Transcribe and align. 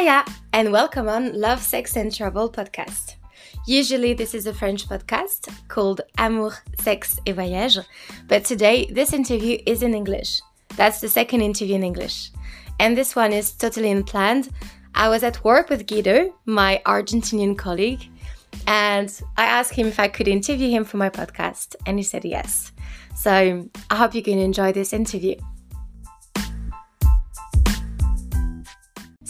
Hiya, 0.00 0.24
and 0.54 0.72
welcome 0.72 1.10
on 1.10 1.38
Love, 1.38 1.60
Sex 1.60 1.94
and 1.94 2.14
Travel 2.14 2.50
podcast. 2.50 3.16
Usually, 3.66 4.14
this 4.14 4.34
is 4.34 4.46
a 4.46 4.54
French 4.54 4.88
podcast 4.88 5.52
called 5.68 6.00
Amour, 6.16 6.54
Sex 6.78 7.20
et 7.26 7.34
Voyage, 7.34 7.80
but 8.26 8.42
today 8.42 8.86
this 8.86 9.12
interview 9.12 9.58
is 9.66 9.82
in 9.82 9.92
English. 9.92 10.40
That's 10.74 11.02
the 11.02 11.08
second 11.10 11.42
interview 11.42 11.74
in 11.74 11.84
English. 11.84 12.30
And 12.78 12.96
this 12.96 13.14
one 13.14 13.34
is 13.34 13.52
totally 13.52 13.90
unplanned. 13.90 14.48
I 14.94 15.10
was 15.10 15.22
at 15.22 15.44
work 15.44 15.68
with 15.68 15.86
Guido, 15.86 16.34
my 16.46 16.80
Argentinian 16.86 17.58
colleague, 17.58 18.08
and 18.66 19.12
I 19.36 19.44
asked 19.44 19.74
him 19.74 19.86
if 19.86 20.00
I 20.00 20.08
could 20.08 20.28
interview 20.28 20.70
him 20.70 20.84
for 20.84 20.96
my 20.96 21.10
podcast, 21.10 21.76
and 21.84 21.98
he 21.98 22.04
said 22.04 22.24
yes. 22.24 22.72
So 23.14 23.68
I 23.90 23.96
hope 23.96 24.14
you 24.14 24.22
can 24.22 24.38
enjoy 24.38 24.72
this 24.72 24.94
interview. 24.94 25.34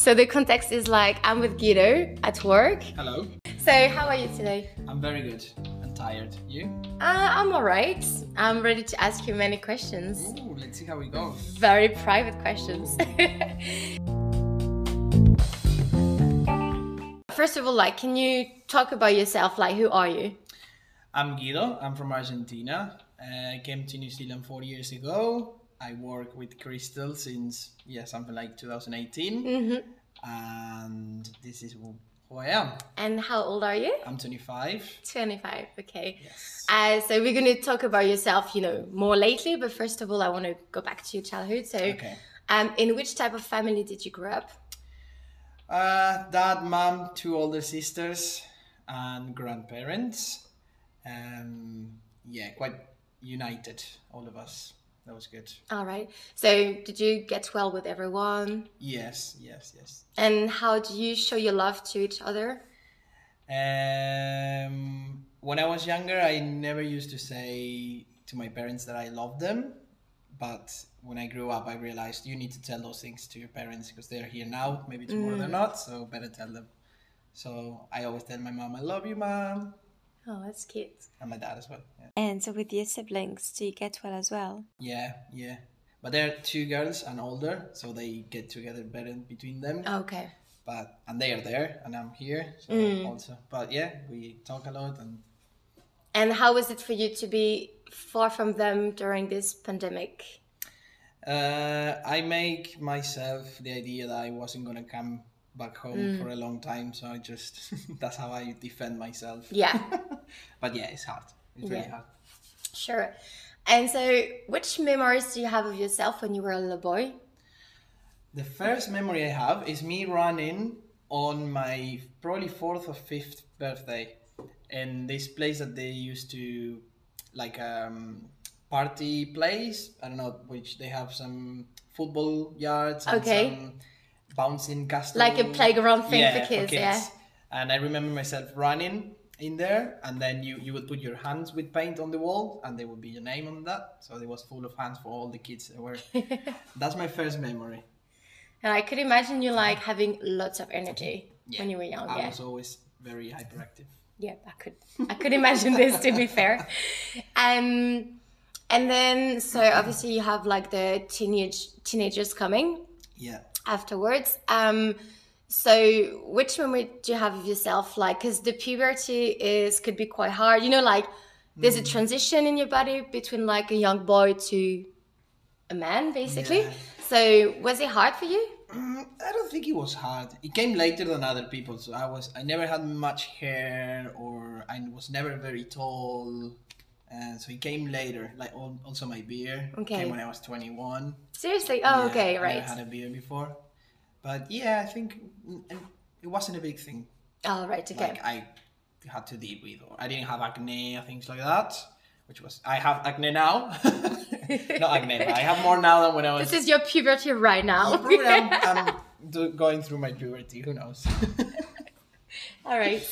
So 0.00 0.14
the 0.14 0.24
context 0.24 0.72
is 0.72 0.88
like 0.88 1.18
I'm 1.24 1.40
with 1.40 1.58
Guido 1.58 2.16
at 2.24 2.42
work. 2.42 2.82
Hello. 2.82 3.26
So 3.58 3.86
how 3.88 4.06
are 4.06 4.16
you 4.16 4.28
today? 4.28 4.70
I'm 4.88 4.98
very 4.98 5.20
good 5.20 5.44
I'm 5.82 5.92
tired. 5.92 6.34
You? 6.48 6.70
Uh, 7.02 7.28
I'm 7.38 7.52
alright. 7.52 8.02
I'm 8.34 8.62
ready 8.62 8.82
to 8.82 8.98
ask 8.98 9.26
you 9.26 9.34
many 9.34 9.58
questions. 9.58 10.32
Ooh, 10.40 10.56
let's 10.56 10.78
see 10.78 10.86
how 10.86 10.96
we 10.96 11.10
go. 11.10 11.34
Very 11.58 11.90
private 11.90 12.38
questions. 12.40 12.96
First 17.36 17.58
of 17.58 17.66
all, 17.66 17.74
like, 17.74 17.98
can 17.98 18.16
you 18.16 18.46
talk 18.68 18.92
about 18.92 19.14
yourself? 19.14 19.58
Like, 19.58 19.76
who 19.76 19.90
are 19.90 20.08
you? 20.08 20.34
I'm 21.12 21.36
Guido. 21.36 21.76
I'm 21.78 21.94
from 21.94 22.10
Argentina. 22.10 22.96
Uh, 23.20 23.56
I 23.56 23.60
came 23.62 23.84
to 23.84 23.98
New 23.98 24.08
Zealand 24.08 24.46
four 24.46 24.62
years 24.62 24.92
ago. 24.92 25.59
I 25.80 25.94
work 25.94 26.36
with 26.36 26.58
Crystal 26.60 27.14
since 27.14 27.70
yeah 27.86 28.04
something 28.04 28.34
like 28.34 28.56
2018, 28.58 29.44
Mm-hmm. 29.44 30.30
and 30.30 31.30
this 31.42 31.62
is 31.62 31.72
who, 31.72 31.94
I 32.36 32.48
am. 32.48 32.72
And 32.98 33.18
how 33.20 33.42
old 33.42 33.64
are 33.64 33.74
you? 33.74 33.94
I'm 34.06 34.18
25. 34.18 34.98
25. 35.10 35.66
Okay. 35.80 36.20
Yes. 36.22 36.66
Uh, 36.68 37.00
so 37.00 37.20
we're 37.22 37.32
going 37.32 37.56
to 37.56 37.60
talk 37.62 37.82
about 37.82 38.06
yourself, 38.06 38.54
you 38.54 38.60
know, 38.60 38.86
more 38.92 39.16
lately. 39.16 39.56
But 39.56 39.72
first 39.72 40.00
of 40.02 40.10
all, 40.10 40.22
I 40.22 40.28
want 40.28 40.44
to 40.44 40.54
go 40.70 40.80
back 40.80 41.02
to 41.06 41.16
your 41.16 41.24
childhood. 41.24 41.66
So, 41.66 41.78
Okay. 41.78 42.14
um, 42.48 42.72
in 42.76 42.94
which 42.94 43.14
type 43.16 43.34
of 43.34 43.40
family 43.42 43.82
did 43.82 44.04
you 44.04 44.10
grow 44.12 44.32
up? 44.32 44.50
Uh, 45.68 46.24
dad, 46.30 46.62
mom, 46.62 47.10
two 47.14 47.36
older 47.36 47.60
sisters, 47.62 48.42
and 48.86 49.34
grandparents. 49.34 50.46
Um, 51.06 51.98
yeah, 52.28 52.50
quite 52.50 52.74
united, 53.22 53.82
all 54.12 54.28
of 54.28 54.36
us. 54.36 54.74
That 55.10 55.16
was 55.16 55.26
good. 55.26 55.52
All 55.72 55.84
right. 55.84 56.08
So, 56.36 56.72
did 56.86 57.00
you 57.00 57.22
get 57.22 57.50
well 57.52 57.72
with 57.72 57.84
everyone? 57.84 58.68
Yes, 58.78 59.36
yes, 59.40 59.72
yes. 59.76 60.04
And 60.16 60.48
how 60.48 60.78
do 60.78 60.94
you 60.94 61.16
show 61.16 61.34
your 61.34 61.52
love 61.52 61.82
to 61.90 61.98
each 61.98 62.22
other? 62.22 62.62
Um, 63.50 65.26
when 65.40 65.58
I 65.58 65.66
was 65.66 65.84
younger, 65.84 66.20
I 66.20 66.38
never 66.38 66.80
used 66.80 67.10
to 67.10 67.18
say 67.18 68.06
to 68.28 68.36
my 68.36 68.46
parents 68.46 68.84
that 68.84 68.94
I 68.94 69.08
love 69.08 69.40
them. 69.40 69.72
But 70.38 70.72
when 71.02 71.18
I 71.18 71.26
grew 71.26 71.50
up, 71.50 71.66
I 71.66 71.74
realized 71.74 72.24
you 72.24 72.36
need 72.36 72.52
to 72.52 72.62
tell 72.62 72.80
those 72.80 73.02
things 73.02 73.26
to 73.32 73.40
your 73.40 73.48
parents 73.48 73.90
because 73.90 74.06
they're 74.06 74.30
here 74.36 74.46
now. 74.46 74.86
Maybe 74.88 75.06
tomorrow 75.06 75.36
they're 75.36 75.48
not, 75.48 75.76
so 75.76 76.04
better 76.04 76.28
tell 76.28 76.52
them. 76.52 76.68
So 77.32 77.88
I 77.92 78.04
always 78.04 78.22
tell 78.22 78.38
my 78.38 78.52
mom, 78.52 78.76
I 78.76 78.80
love 78.80 79.06
you, 79.06 79.16
mom, 79.16 79.74
Oh, 80.26 80.42
that's 80.44 80.64
cute. 80.64 81.06
and 81.20 81.30
my 81.30 81.38
dad 81.38 81.58
as 81.58 81.68
well. 81.68 81.80
Yeah, 81.98 82.06
And 82.16 82.42
so, 82.42 82.52
with 82.52 82.72
your 82.72 82.84
siblings, 82.84 83.52
do 83.52 83.64
you 83.64 83.72
get 83.72 84.00
well 84.04 84.14
as 84.14 84.30
well? 84.30 84.64
yeah. 84.78 85.14
yeah. 85.32 85.56
But 86.02 86.12
they're 86.12 86.36
two 86.42 86.64
girls 86.64 87.02
and 87.02 87.20
older, 87.20 87.68
so 87.74 87.92
they 87.92 88.24
get 88.30 88.48
together 88.48 88.82
better 88.82 89.12
between 89.12 89.60
them. 89.60 89.82
Okay. 89.86 90.30
But 90.64 90.98
and 91.06 91.20
they 91.20 91.32
are 91.32 91.42
there, 91.42 91.82
and 91.84 91.94
I'm 91.94 92.12
here, 92.12 92.54
so 92.58 92.72
also. 93.06 93.36
But 93.50 93.70
yeah, 93.70 93.90
we 94.08 94.40
talk 94.46 94.66
a 94.66 94.70
lot 94.70 94.98
and 94.98 95.18
And 96.14 96.32
how 96.32 96.54
was 96.54 96.70
it 96.70 96.80
for 96.80 96.94
you 96.94 97.14
to 97.16 97.26
be 97.26 97.72
far 97.90 98.30
from 98.30 98.54
them 98.54 98.92
during 98.92 99.28
this 99.28 99.52
pandemic? 99.52 100.24
Uh, 101.26 101.96
I 102.06 102.22
make 102.22 102.80
myself 102.80 103.58
the 103.60 103.72
idea 103.72 104.06
that 104.06 104.16
I 104.24 104.30
wasn't 104.30 104.64
gonna 104.64 104.84
come 104.84 105.22
back 105.60 105.76
home 105.76 106.08
for 106.18 106.28
a 106.30 106.36
long 106.44 106.60
time, 106.60 106.88
so 106.98 107.06
I 107.06 107.18
just 107.18 107.52
that's 108.00 108.16
how 108.16 108.30
I 108.32 108.54
defend 108.60 108.98
myself. 108.98 109.46
Yeah, 109.50 109.78
But 110.62 110.74
yeah, 110.74 110.88
it's 110.94 111.04
hard. 111.04 111.24
It's 111.56 111.70
really 111.70 111.90
hard. 111.94 112.04
sure. 112.74 113.06
And 113.66 113.90
so, 113.90 114.02
which 114.48 114.78
memories 114.80 115.34
do 115.34 115.40
you 115.40 115.46
have 115.56 115.66
of 115.66 115.74
yourself 115.76 116.22
when 116.22 116.34
you 116.34 116.42
were 116.42 116.52
a 116.52 116.60
little 116.60 116.78
boy? 116.92 117.12
The 118.34 118.44
first 118.44 118.90
memory 118.90 119.24
I 119.24 119.28
have 119.28 119.68
is 119.68 119.82
me 119.82 120.04
running 120.04 120.76
on 121.08 121.50
my 121.50 122.00
probably 122.22 122.48
fourth 122.48 122.88
or 122.88 122.94
fifth 122.94 123.42
birthday 123.58 124.16
in 124.70 125.06
this 125.06 125.28
place 125.28 125.58
that 125.58 125.74
they 125.74 125.90
used 125.90 126.30
to 126.32 126.80
like 127.34 127.58
um 127.60 128.28
party 128.70 129.26
place. 129.26 129.90
I 130.02 130.08
don't 130.08 130.16
know 130.18 130.36
which 130.48 130.78
they 130.78 130.88
have 130.88 131.12
some 131.12 131.66
football 131.96 132.54
yards 132.56 133.06
and 133.06 133.16
Okay. 133.22 133.44
some 133.48 133.72
bouncing 134.40 134.90
Like 135.14 135.38
a 135.38 135.48
playground 135.58 136.02
thing 136.10 136.24
for 136.34 136.46
kids, 136.46 136.72
yeah. 136.72 137.00
And 137.58 137.66
I 137.74 137.76
remember 137.76 138.12
myself 138.22 138.46
running 138.54 138.96
in 139.46 139.56
there 139.56 139.98
and 140.04 140.14
then 140.24 140.42
you, 140.42 140.54
you 140.66 140.72
would 140.74 140.86
put 140.86 140.98
your 141.00 141.16
hands 141.16 141.52
with 141.56 141.72
paint 141.72 141.98
on 142.04 142.10
the 142.14 142.18
wall 142.26 142.60
and 142.64 142.78
there 142.78 142.86
would 142.90 143.00
be 143.00 143.08
your 143.16 143.22
name 143.22 143.48
on 143.48 143.64
that. 143.64 143.82
So 144.00 144.10
it 144.16 144.28
was 144.34 144.42
full 144.42 144.64
of 144.64 144.72
hands 144.76 144.98
for 145.02 145.10
all 145.10 145.28
the 145.28 145.42
kids 145.48 145.68
that 145.68 145.80
were 145.80 145.98
that's 146.80 146.96
my 146.96 147.08
first 147.08 147.38
memory. 147.48 147.82
And 148.62 148.72
I 148.72 148.82
could 148.82 148.98
imagine 148.98 149.42
you 149.42 149.52
like 149.52 149.78
having 149.78 150.18
lots 150.22 150.60
of 150.60 150.68
energy 150.80 151.14
Yeah. 151.48 151.60
when 151.60 151.70
you 151.70 151.78
were 151.78 151.90
young. 151.96 152.08
I 152.08 152.18
yeah. 152.18 152.28
was 152.28 152.40
always 152.40 152.78
very 153.10 153.28
hyperactive. 153.30 153.88
Yeah, 154.18 154.34
I 154.46 154.54
could. 154.62 154.76
I 155.12 155.14
could 155.14 155.32
imagine 155.32 155.72
this. 155.82 155.98
To 156.04 156.12
be 156.12 156.26
fair, 156.26 156.68
um, 157.46 158.20
and 158.74 158.82
then 158.94 159.40
so 159.40 159.60
obviously 159.80 160.10
you 160.16 160.20
have 160.32 160.42
like 160.54 160.70
the 160.70 160.86
teenage 161.08 161.58
teenagers 161.84 162.34
coming 162.34 162.66
Yeah. 163.16 163.40
Afterwards. 163.66 164.38
Um, 164.48 164.94
so 165.48 166.20
which 166.24 166.58
memory 166.58 166.90
do 167.02 167.12
you 167.12 167.18
have 167.18 167.34
of 167.34 167.44
yourself? 167.44 167.96
Like, 167.98 168.20
because 168.20 168.40
the 168.42 168.52
puberty 168.52 169.28
is 169.28 169.80
could 169.80 169.96
be 169.96 170.06
quite 170.06 170.30
hard. 170.30 170.62
You 170.62 170.70
know, 170.70 170.82
like 170.82 171.06
there's 171.56 171.76
Mm. 171.76 171.80
a 171.80 171.84
transition 171.84 172.46
in 172.46 172.56
your 172.56 172.68
body 172.68 173.02
between 173.12 173.46
like 173.46 173.70
a 173.70 173.74
young 173.76 174.06
boy 174.06 174.34
to 174.50 174.84
a 175.70 175.74
man, 175.74 176.12
basically. 176.12 176.60
Yeah. 176.60 176.72
So 177.08 177.54
was 177.60 177.80
it 177.80 177.88
hard 177.88 178.14
for 178.14 178.26
you? 178.26 178.46
Mm, 178.72 179.04
I 179.26 179.32
don't 179.32 179.50
think 179.50 179.66
it 179.66 179.74
was 179.74 179.94
hard. 179.94 180.28
It 180.44 180.54
came 180.54 180.74
later 180.74 181.04
than 181.04 181.24
other 181.24 181.42
people, 181.44 181.76
so 181.78 181.92
I 181.92 182.06
was 182.06 182.30
I 182.36 182.42
never 182.44 182.66
had 182.68 182.84
much 182.86 183.26
hair 183.40 184.12
or 184.16 184.64
I 184.68 184.80
was 184.94 185.10
never 185.10 185.36
very 185.36 185.64
tall. 185.64 186.52
And 187.10 187.40
so 187.40 187.50
he 187.50 187.58
came 187.58 187.90
later. 187.90 188.32
Like 188.36 188.52
also 188.54 189.06
my 189.06 189.20
beer 189.22 189.70
Okay. 189.78 189.96
came 189.96 190.10
when 190.10 190.20
I 190.20 190.26
was 190.28 190.40
21. 190.40 191.14
Seriously? 191.32 191.80
Oh, 191.84 192.04
Yeah, 192.04 192.10
okay, 192.10 192.38
right. 192.38 192.54
never 192.56 192.66
had 192.66 192.78
a 192.80 192.84
beer 192.84 193.10
before. 193.10 193.56
But 194.22 194.50
yeah, 194.50 194.84
I 194.86 194.86
think 194.92 195.18
mm, 195.48 195.62
it 196.22 196.28
wasn't 196.28 196.58
a 196.58 196.60
big 196.60 196.78
thing. 196.78 197.06
Oh, 197.44 197.66
right. 197.66 197.90
Okay. 197.90 197.98
Like 198.08 198.24
I 198.24 198.44
had 199.08 199.26
to 199.28 199.36
deal 199.36 199.58
with, 199.62 199.80
or 199.88 199.96
I 199.98 200.06
didn't 200.08 200.26
have 200.26 200.40
acne 200.40 200.96
or 200.96 201.02
things 201.02 201.28
like 201.28 201.38
that. 201.38 201.74
Which 202.28 202.40
was 202.40 202.60
I 202.64 202.76
have 202.76 203.04
acne 203.06 203.32
now. 203.32 203.72
Not 204.78 204.96
acne, 204.96 205.18
but 205.18 205.28
I 205.28 205.40
have 205.40 205.62
more 205.64 205.80
now 205.80 206.06
than 206.06 206.14
when 206.14 206.26
I 206.26 206.34
was. 206.34 206.50
this 206.50 206.62
is 206.62 206.68
your 206.68 206.78
puberty 206.80 207.32
right 207.32 207.64
now. 207.64 207.96
Probably 207.96 208.24
I'm, 208.26 208.94
I'm 209.34 209.56
going 209.56 209.82
through 209.82 209.98
my 209.98 210.12
puberty. 210.12 210.60
Who 210.60 210.74
knows? 210.74 211.04
All 212.64 212.78
right. 212.78 213.02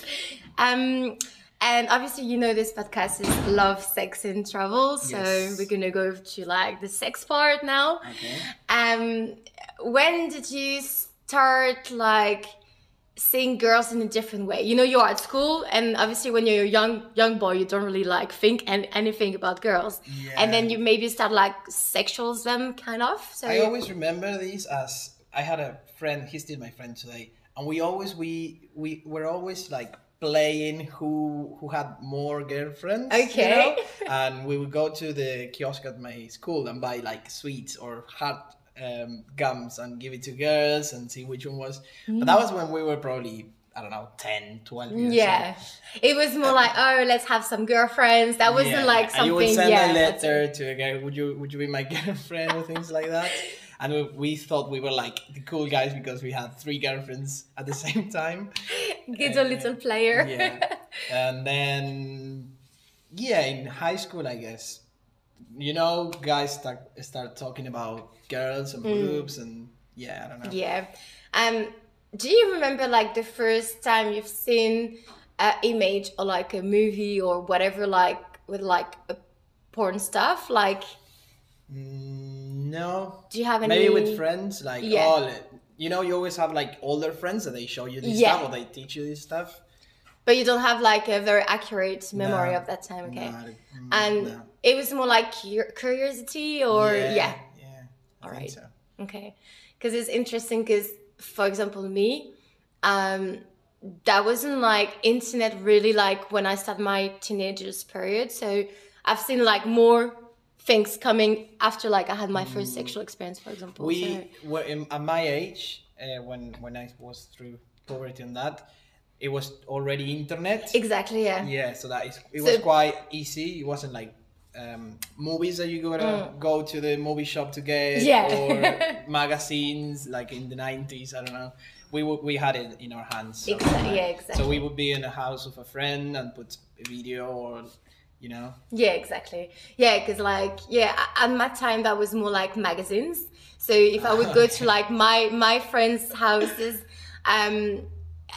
Um, 0.56 1.16
and 1.60 1.88
obviously, 1.88 2.24
you 2.24 2.38
know, 2.38 2.54
this 2.54 2.72
podcast 2.72 3.20
is 3.20 3.46
love, 3.48 3.82
sex, 3.82 4.24
and 4.24 4.48
travel. 4.48 4.96
So 4.98 5.16
Yes. 5.18 5.58
we're 5.58 5.66
gonna 5.66 5.90
go 5.90 6.12
to 6.14 6.44
like 6.46 6.80
the 6.80 6.88
sex 6.88 7.24
part 7.24 7.62
now. 7.64 8.00
okay. 8.10 8.36
Um, 8.68 9.34
when 9.80 10.28
did 10.28 10.50
you 10.50 10.80
start 10.80 11.90
like 11.90 12.46
seeing 13.16 13.58
girls 13.58 13.92
in 13.92 14.00
a 14.02 14.06
different 14.06 14.46
way? 14.46 14.62
You 14.62 14.76
know, 14.76 14.84
you're 14.84 15.06
at 15.06 15.18
school, 15.18 15.64
and 15.70 15.96
obviously, 15.96 16.30
when 16.30 16.46
you're 16.46 16.64
a 16.64 16.68
young 16.68 17.02
young 17.14 17.38
boy, 17.38 17.52
you 17.54 17.64
don't 17.64 17.84
really 17.84 18.04
like 18.04 18.30
think 18.32 18.62
an- 18.66 18.86
anything 19.00 19.34
about 19.34 19.60
girls. 19.60 20.00
Yeah. 20.06 20.32
And 20.40 20.52
then 20.52 20.70
you 20.70 20.78
maybe 20.78 21.08
start 21.08 21.32
like 21.32 21.56
sexuals 21.70 22.44
them, 22.44 22.74
kind 22.74 23.02
of. 23.02 23.20
So 23.34 23.48
I 23.48 23.58
always 23.60 23.88
remember 23.90 24.38
these 24.38 24.66
as 24.66 25.10
I 25.34 25.42
had 25.42 25.58
a 25.60 25.78
friend. 25.98 26.28
He's 26.28 26.44
still 26.44 26.58
my 26.60 26.70
friend 26.70 26.96
today, 26.96 27.32
and 27.56 27.66
we 27.66 27.80
always 27.80 28.14
we 28.14 28.68
we 28.74 29.02
were 29.04 29.26
always 29.26 29.70
like 29.70 29.96
playing 30.20 30.86
who 30.86 31.56
who 31.60 31.68
had 31.68 31.96
more 32.02 32.42
girlfriends. 32.44 33.14
you 33.16 33.24
Okay. 33.24 33.50
know? 33.50 33.76
and 34.08 34.46
we 34.46 34.58
would 34.58 34.70
go 34.70 34.88
to 34.88 35.12
the 35.12 35.48
kiosk 35.52 35.84
at 35.84 36.00
my 36.00 36.26
school 36.28 36.66
and 36.68 36.80
buy 36.80 36.96
like 36.98 37.30
sweets 37.30 37.76
or 37.76 38.04
hard 38.08 38.36
um, 38.82 39.24
gums 39.36 39.78
and 39.78 39.98
give 40.00 40.12
it 40.12 40.22
to 40.24 40.32
girls 40.32 40.92
and 40.92 41.10
see 41.10 41.24
which 41.24 41.46
one 41.46 41.56
was. 41.58 41.80
But 42.06 42.26
that 42.26 42.38
was 42.38 42.52
when 42.52 42.70
we 42.70 42.82
were 42.82 42.96
probably 42.96 43.52
I 43.76 43.80
don't 43.82 43.90
know 43.90 44.08
10, 44.18 44.62
12 44.64 44.92
years 44.92 45.14
Yeah, 45.14 45.54
it 46.02 46.16
was 46.16 46.34
more 46.34 46.50
like, 46.50 46.72
oh, 46.76 47.04
let's 47.06 47.26
have 47.26 47.44
some 47.44 47.64
girlfriends. 47.64 48.36
That 48.38 48.52
wasn't 48.52 48.74
Yeah, 48.74 48.84
like 48.84 49.14
and 49.16 49.26
you 49.26 49.34
would 49.36 49.46
something. 49.46 49.54
send 49.54 49.70
Yeah, 49.70 49.92
a 49.92 49.94
letter 49.94 50.48
to 50.48 50.64
a 50.64 50.74
guy. 50.74 50.98
Would 51.02 51.16
you 51.16 51.36
would 51.38 51.52
you 51.52 51.60
be 51.60 51.68
my 51.68 51.82
girlfriend 52.04 52.52
or 52.52 52.62
things 52.62 52.90
like 52.90 53.08
that? 53.08 53.30
and 53.80 53.92
we, 53.92 54.02
we 54.16 54.36
thought 54.36 54.68
we 54.72 54.80
were 54.80 54.90
like 54.90 55.20
the 55.34 55.40
cool 55.42 55.68
guys 55.68 55.94
because 55.94 56.20
we 56.20 56.32
had 56.32 56.58
three 56.58 56.80
girlfriends 56.80 57.44
at 57.56 57.64
the 57.66 57.72
same 57.84 58.10
time. 58.10 58.50
Good 59.16 59.36
a 59.36 59.44
little 59.44 59.74
player. 59.74 60.26
yeah, 60.28 60.60
and 61.10 61.46
then 61.46 62.52
yeah, 63.14 63.40
in 63.40 63.66
high 63.66 63.96
school, 63.96 64.26
I 64.28 64.36
guess, 64.36 64.80
you 65.56 65.72
know, 65.72 66.10
guys 66.20 66.52
start 66.54 66.90
start 67.00 67.36
talking 67.36 67.66
about 67.66 68.10
girls 68.28 68.74
and 68.74 68.82
boobs, 68.82 69.38
and 69.38 69.68
yeah, 69.96 70.24
I 70.24 70.28
don't 70.28 70.44
know. 70.44 70.50
Yeah. 70.52 70.86
Um. 71.32 71.68
Do 72.16 72.28
you 72.28 72.54
remember 72.54 72.86
like 72.88 73.14
the 73.14 73.22
first 73.22 73.82
time 73.82 74.12
you've 74.12 74.26
seen 74.28 74.98
an 75.38 75.54
image 75.62 76.10
or 76.18 76.24
like 76.24 76.54
a 76.54 76.62
movie 76.62 77.20
or 77.20 77.40
whatever, 77.42 77.86
like 77.86 78.20
with 78.46 78.60
like 78.62 78.94
a 79.08 79.16
porn 79.72 79.98
stuff? 79.98 80.48
Like, 80.50 80.84
Mm, 81.72 82.70
no, 82.70 83.24
do 83.30 83.38
you 83.38 83.44
have 83.44 83.62
any? 83.62 83.68
maybe 83.68 83.92
with 83.92 84.16
friends, 84.16 84.64
like 84.64 84.82
Yeah. 84.82 85.04
all 85.04 85.28
you 85.78 85.88
know, 85.88 86.02
you 86.02 86.14
always 86.14 86.36
have 86.36 86.52
like 86.52 86.72
older 86.82 87.12
friends 87.12 87.44
that 87.44 87.52
they 87.52 87.66
show 87.66 87.86
you 87.86 88.00
this 88.02 88.18
Yeah. 88.18 88.34
stuff 88.36 88.48
or 88.48 88.52
they 88.52 88.64
teach 88.64 88.94
you 88.96 89.04
this 89.06 89.22
stuff. 89.22 89.60
But 90.26 90.36
you 90.36 90.44
don't 90.44 90.60
have 90.60 90.80
like 90.82 91.08
a 91.08 91.20
very 91.20 91.42
accurate 91.42 92.12
memory 92.12 92.52
No. 92.52 92.58
of 92.58 92.66
that 92.66 92.82
time, 92.82 93.04
okay? 93.06 93.30
No, 93.30 93.38
mm, 93.38 93.88
And 93.92 94.24
no. 94.24 94.42
it 94.62 94.76
was 94.76 94.92
more 94.92 95.06
like 95.06 95.32
cur- 95.40 95.72
curiosity, 95.74 96.62
or 96.64 96.92
yeah, 96.92 97.34
yeah, 97.58 97.82
I 98.22 98.26
All 98.26 98.30
right. 98.32 98.50
so. 98.50 98.62
okay. 99.00 99.34
Because 99.78 99.94
it's 99.94 100.08
interesting. 100.20 100.64
Because 100.64 100.88
for 101.16 101.46
example, 101.46 101.82
me, 102.00 102.34
um, 102.82 103.38
that 104.04 104.24
wasn't 104.24 104.58
like 104.58 104.90
internet 105.02 105.52
really 105.62 105.92
like 105.92 106.30
when 106.32 106.44
I 106.46 106.56
started 106.56 106.82
my 106.82 107.08
teenagers 107.20 107.84
period. 107.84 108.30
So 108.32 108.64
I've 109.04 109.20
seen 109.20 109.44
like 109.44 109.64
more 109.66 110.14
things 110.68 110.88
coming 111.08 111.32
after 111.68 111.86
like 111.96 112.08
I 112.14 112.16
had 112.22 112.30
my 112.40 112.44
first 112.54 112.70
sexual 112.80 113.02
experience, 113.06 113.38
for 113.44 113.50
example. 113.56 113.82
Mm. 113.84 113.88
We 113.92 114.00
So- 114.00 114.48
were 114.52 114.64
in, 114.72 114.78
at 114.96 115.02
my 115.14 115.22
age 115.40 115.62
uh, 116.04 116.22
when 116.28 116.42
when 116.64 116.74
I 116.82 116.86
was 117.06 117.18
through 117.34 117.54
puberty 117.88 118.22
and 118.26 118.34
that, 118.42 118.56
it 119.26 119.30
was 119.36 119.46
already 119.74 120.04
internet. 120.20 120.62
exactly, 120.82 121.22
yeah. 121.30 121.40
Yeah, 121.58 121.70
so 121.80 121.84
that 121.92 122.02
is 122.08 122.14
it 122.32 122.40
So- 122.40 122.44
was 122.50 122.58
quite 122.72 122.94
easy. 123.20 123.48
It 123.62 123.66
wasn't 123.72 123.92
like 124.00 124.12
um, 124.62 124.84
movies 125.30 125.56
that 125.60 125.68
you 125.72 125.78
gotta 125.90 126.12
go 126.48 126.54
to 126.72 126.76
the 126.86 126.96
movie 127.08 127.28
shop 127.34 127.48
to 127.56 127.60
get, 127.72 127.88
Mm. 128.02 128.06
Yeah. 128.12 128.38
or 128.40 128.48
magazines 129.20 129.96
like 130.16 130.30
in 130.38 130.44
the 130.52 130.56
nineties. 130.68 131.08
I 131.16 131.18
don't 131.24 131.34
know. 131.40 131.52
We 131.96 132.00
would 132.06 132.20
we 132.30 132.34
had 132.46 132.54
it 132.62 132.70
in 132.84 132.90
our 132.98 133.06
hands. 133.14 133.34
so- 133.44 133.52
Exactly, 133.56 133.92
yeah, 134.00 134.14
exactly. 134.14 134.38
So 134.44 134.48
we 134.54 134.58
would 134.62 134.76
be 134.84 134.88
in 134.96 135.02
a 135.12 135.14
house 135.24 135.42
of 135.50 135.54
a 135.58 135.64
friend 135.74 136.16
and 136.18 136.26
put 136.38 136.48
a 136.82 136.84
video 136.94 137.22
or, 137.42 137.52
you 138.20 138.28
know. 138.28 138.54
Yeah, 138.70 138.92
exactly. 138.92 139.50
Yeah, 139.76 139.98
because 139.98 140.20
like 140.20 140.58
yeah, 140.68 140.98
at 141.16 141.30
my 141.30 141.48
time 141.48 141.82
that 141.84 141.96
was 141.96 142.14
more 142.14 142.30
like 142.30 142.56
magazines. 142.56 143.26
So 143.58 143.72
if 143.72 144.04
I 144.04 144.14
would 144.14 144.32
go 144.34 144.46
to 144.46 144.64
like 144.74 144.90
my 144.90 145.28
my 145.32 145.58
friends' 145.58 146.12
houses, 146.12 146.82
um, 147.24 147.82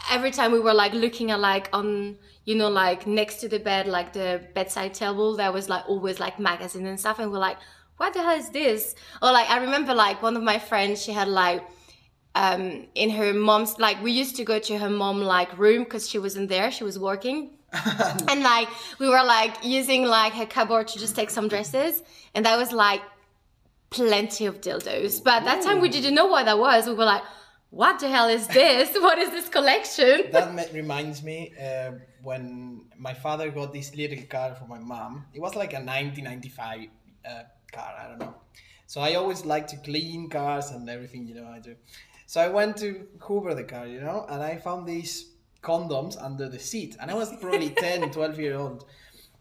every 0.10 0.31
time 0.31 0.51
we 0.51 0.60
were 0.60 0.74
like 0.74 0.94
looking 0.94 1.31
at 1.31 1.39
like 1.39 1.69
on 1.74 2.18
you 2.45 2.56
know 2.56 2.69
like 2.69 3.06
next 3.06 3.36
to 3.38 3.48
the 3.48 3.60
bed 3.60 3.88
like 3.88 4.13
the 4.13 4.42
bedside 4.54 4.94
table 4.94 5.36
there 5.36 5.51
was 5.51 5.69
like 5.69 5.88
always 5.88 6.19
like 6.19 6.39
magazine 6.39 6.86
and 6.86 7.00
stuff 7.00 7.19
and 7.19 7.31
we're 7.31 7.38
like 7.38 7.57
what 7.98 8.13
the 8.13 8.22
hell 8.22 8.38
is 8.38 8.50
this 8.50 8.95
or 9.22 9.31
like 9.31 9.50
i 9.50 9.57
remember 9.57 9.94
like 9.94 10.22
one 10.22 10.36
of 10.36 10.44
my 10.44 10.57
friends 10.57 11.01
she 11.01 11.12
had 11.12 11.28
like 11.28 11.63
um 12.36 12.88
in 12.95 13.10
her 13.10 13.33
mom's 13.33 13.78
like 13.78 14.01
we 14.01 14.12
used 14.12 14.36
to 14.36 14.44
go 14.44 14.57
to 14.57 14.78
her 14.78 14.89
mom 14.89 15.22
like 15.22 15.56
room 15.57 15.83
because 15.83 16.10
she 16.10 16.18
wasn't 16.18 16.48
there 16.50 16.72
she 16.72 16.83
was 16.83 16.98
working 16.98 17.51
and 18.27 18.41
like 18.41 18.68
we 19.00 19.07
were 19.07 19.23
like 19.23 19.63
using 19.63 20.03
like 20.03 20.33
her 20.33 20.45
cupboard 20.45 20.88
to 20.88 21.00
just 21.00 21.15
take 21.15 21.29
some 21.29 21.47
dresses 21.47 22.03
and 22.35 22.45
that 22.45 22.57
was 22.57 22.71
like 22.71 23.01
plenty 23.89 24.45
of 24.45 24.59
dildos 24.62 25.23
but 25.23 25.35
at 25.35 25.45
that 25.45 25.63
time 25.63 25.79
we 25.79 25.89
didn't 25.89 26.13
know 26.13 26.25
what 26.25 26.45
that 26.45 26.59
was 26.59 26.85
we 26.88 26.94
were 26.94 27.06
like 27.06 27.23
what 27.69 28.00
the 28.00 28.09
hell 28.09 28.27
is 28.27 28.47
this 28.47 28.94
what 28.95 29.18
is 29.18 29.29
this 29.29 29.47
collection 29.47 30.23
that 30.31 30.73
reminds 30.73 31.23
me 31.23 31.53
uh, 31.62 31.91
when 32.23 32.81
my 33.01 33.13
father 33.15 33.50
got 33.50 33.73
this 33.73 33.95
little 33.95 34.23
car 34.29 34.53
for 34.53 34.68
my 34.68 34.77
mom. 34.77 35.25
It 35.33 35.41
was 35.41 35.56
like 35.56 35.73
a 35.73 35.81
1995 35.81 36.88
uh, 37.25 37.44
car. 37.71 37.94
I 38.00 38.07
don't 38.07 38.19
know. 38.19 38.35
So 38.85 39.01
I 39.01 39.15
always 39.15 39.44
like 39.44 39.68
to 39.68 39.77
clean 39.77 40.29
cars 40.29 40.69
and 40.69 40.88
everything, 40.88 41.27
you 41.27 41.35
know. 41.35 41.47
I 41.47 41.59
do. 41.59 41.75
So 42.27 42.41
I 42.41 42.50
went 42.50 42.77
to 42.77 43.07
Hoover 43.21 43.56
the 43.56 43.63
car, 43.63 43.88
you 43.88 44.01
know, 44.01 44.25
and 44.29 44.44
I 44.44 44.57
found 44.57 44.88
these 44.88 45.31
condoms 45.61 46.21
under 46.21 46.49
the 46.49 46.59
seat, 46.59 46.97
and 46.99 47.11
I 47.11 47.13
was 47.13 47.35
probably 47.39 47.69
10, 47.77 48.11
12 48.11 48.39
year 48.39 48.57
old. 48.57 48.85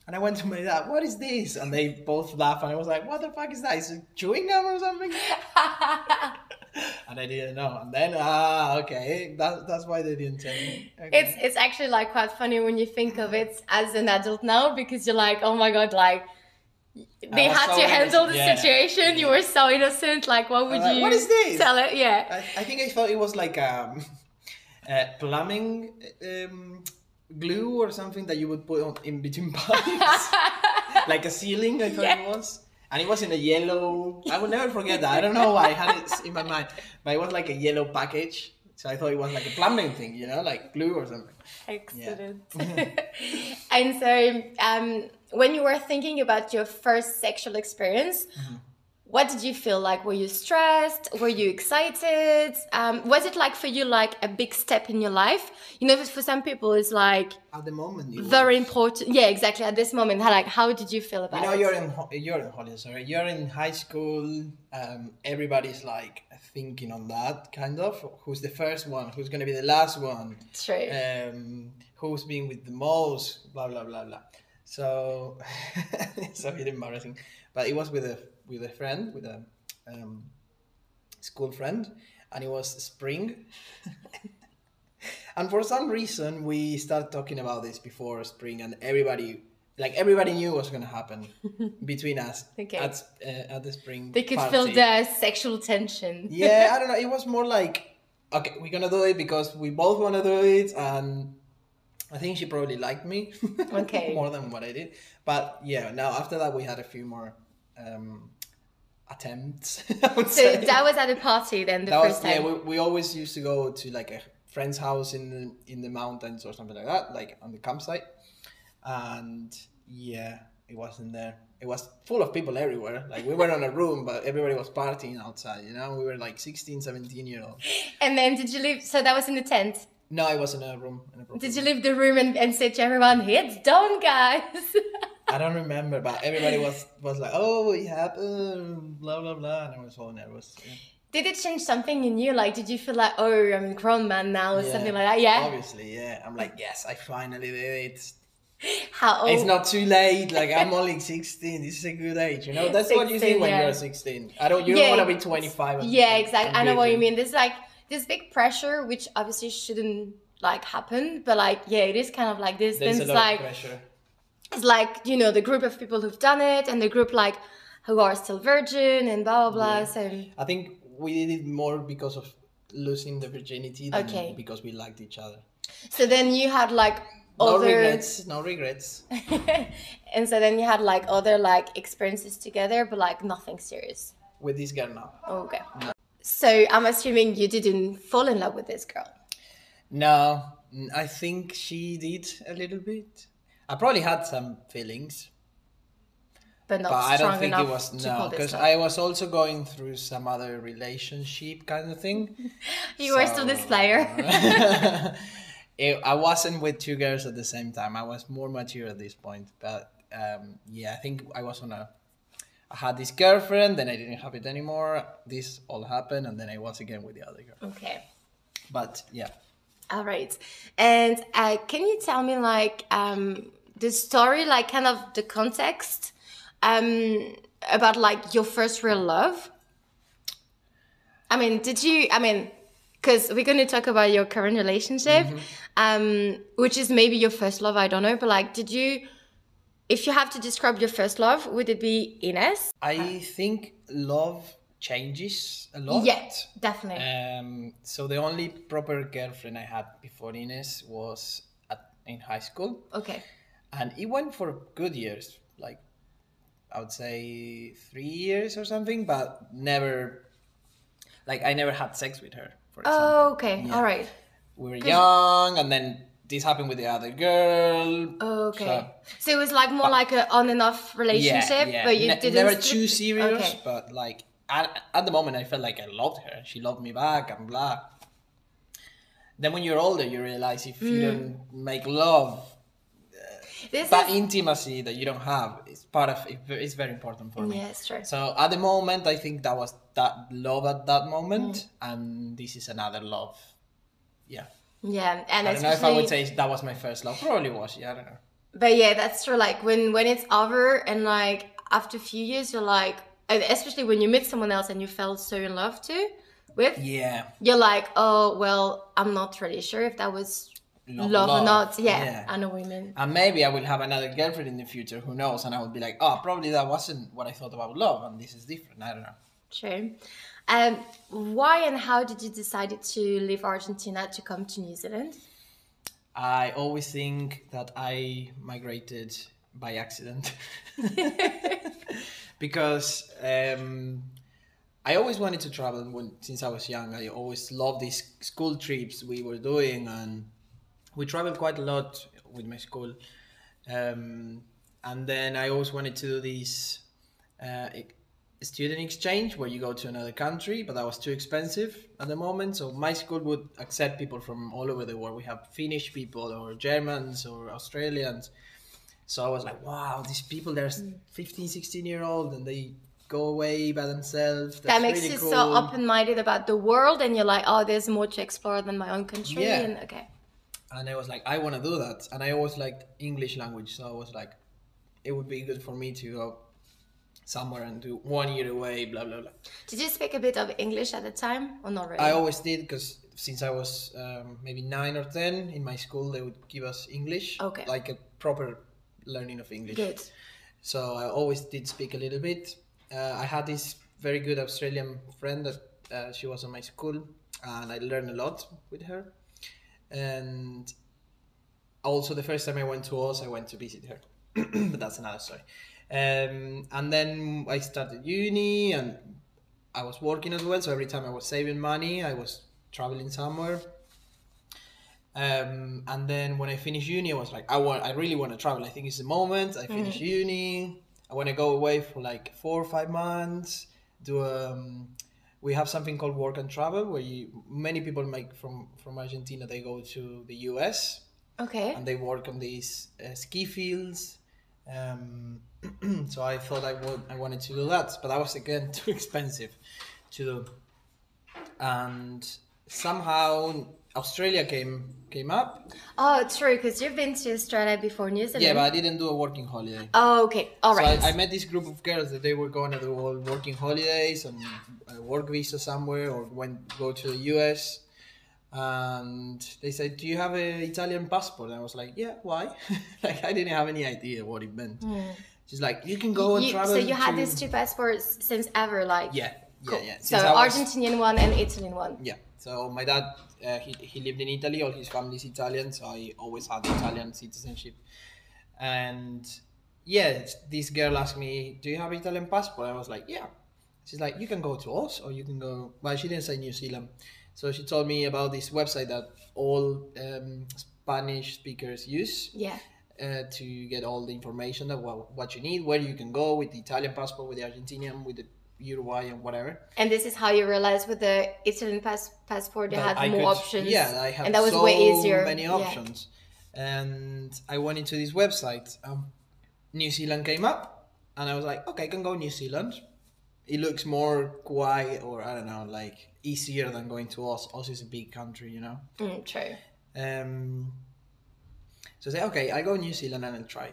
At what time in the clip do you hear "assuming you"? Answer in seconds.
186.86-187.48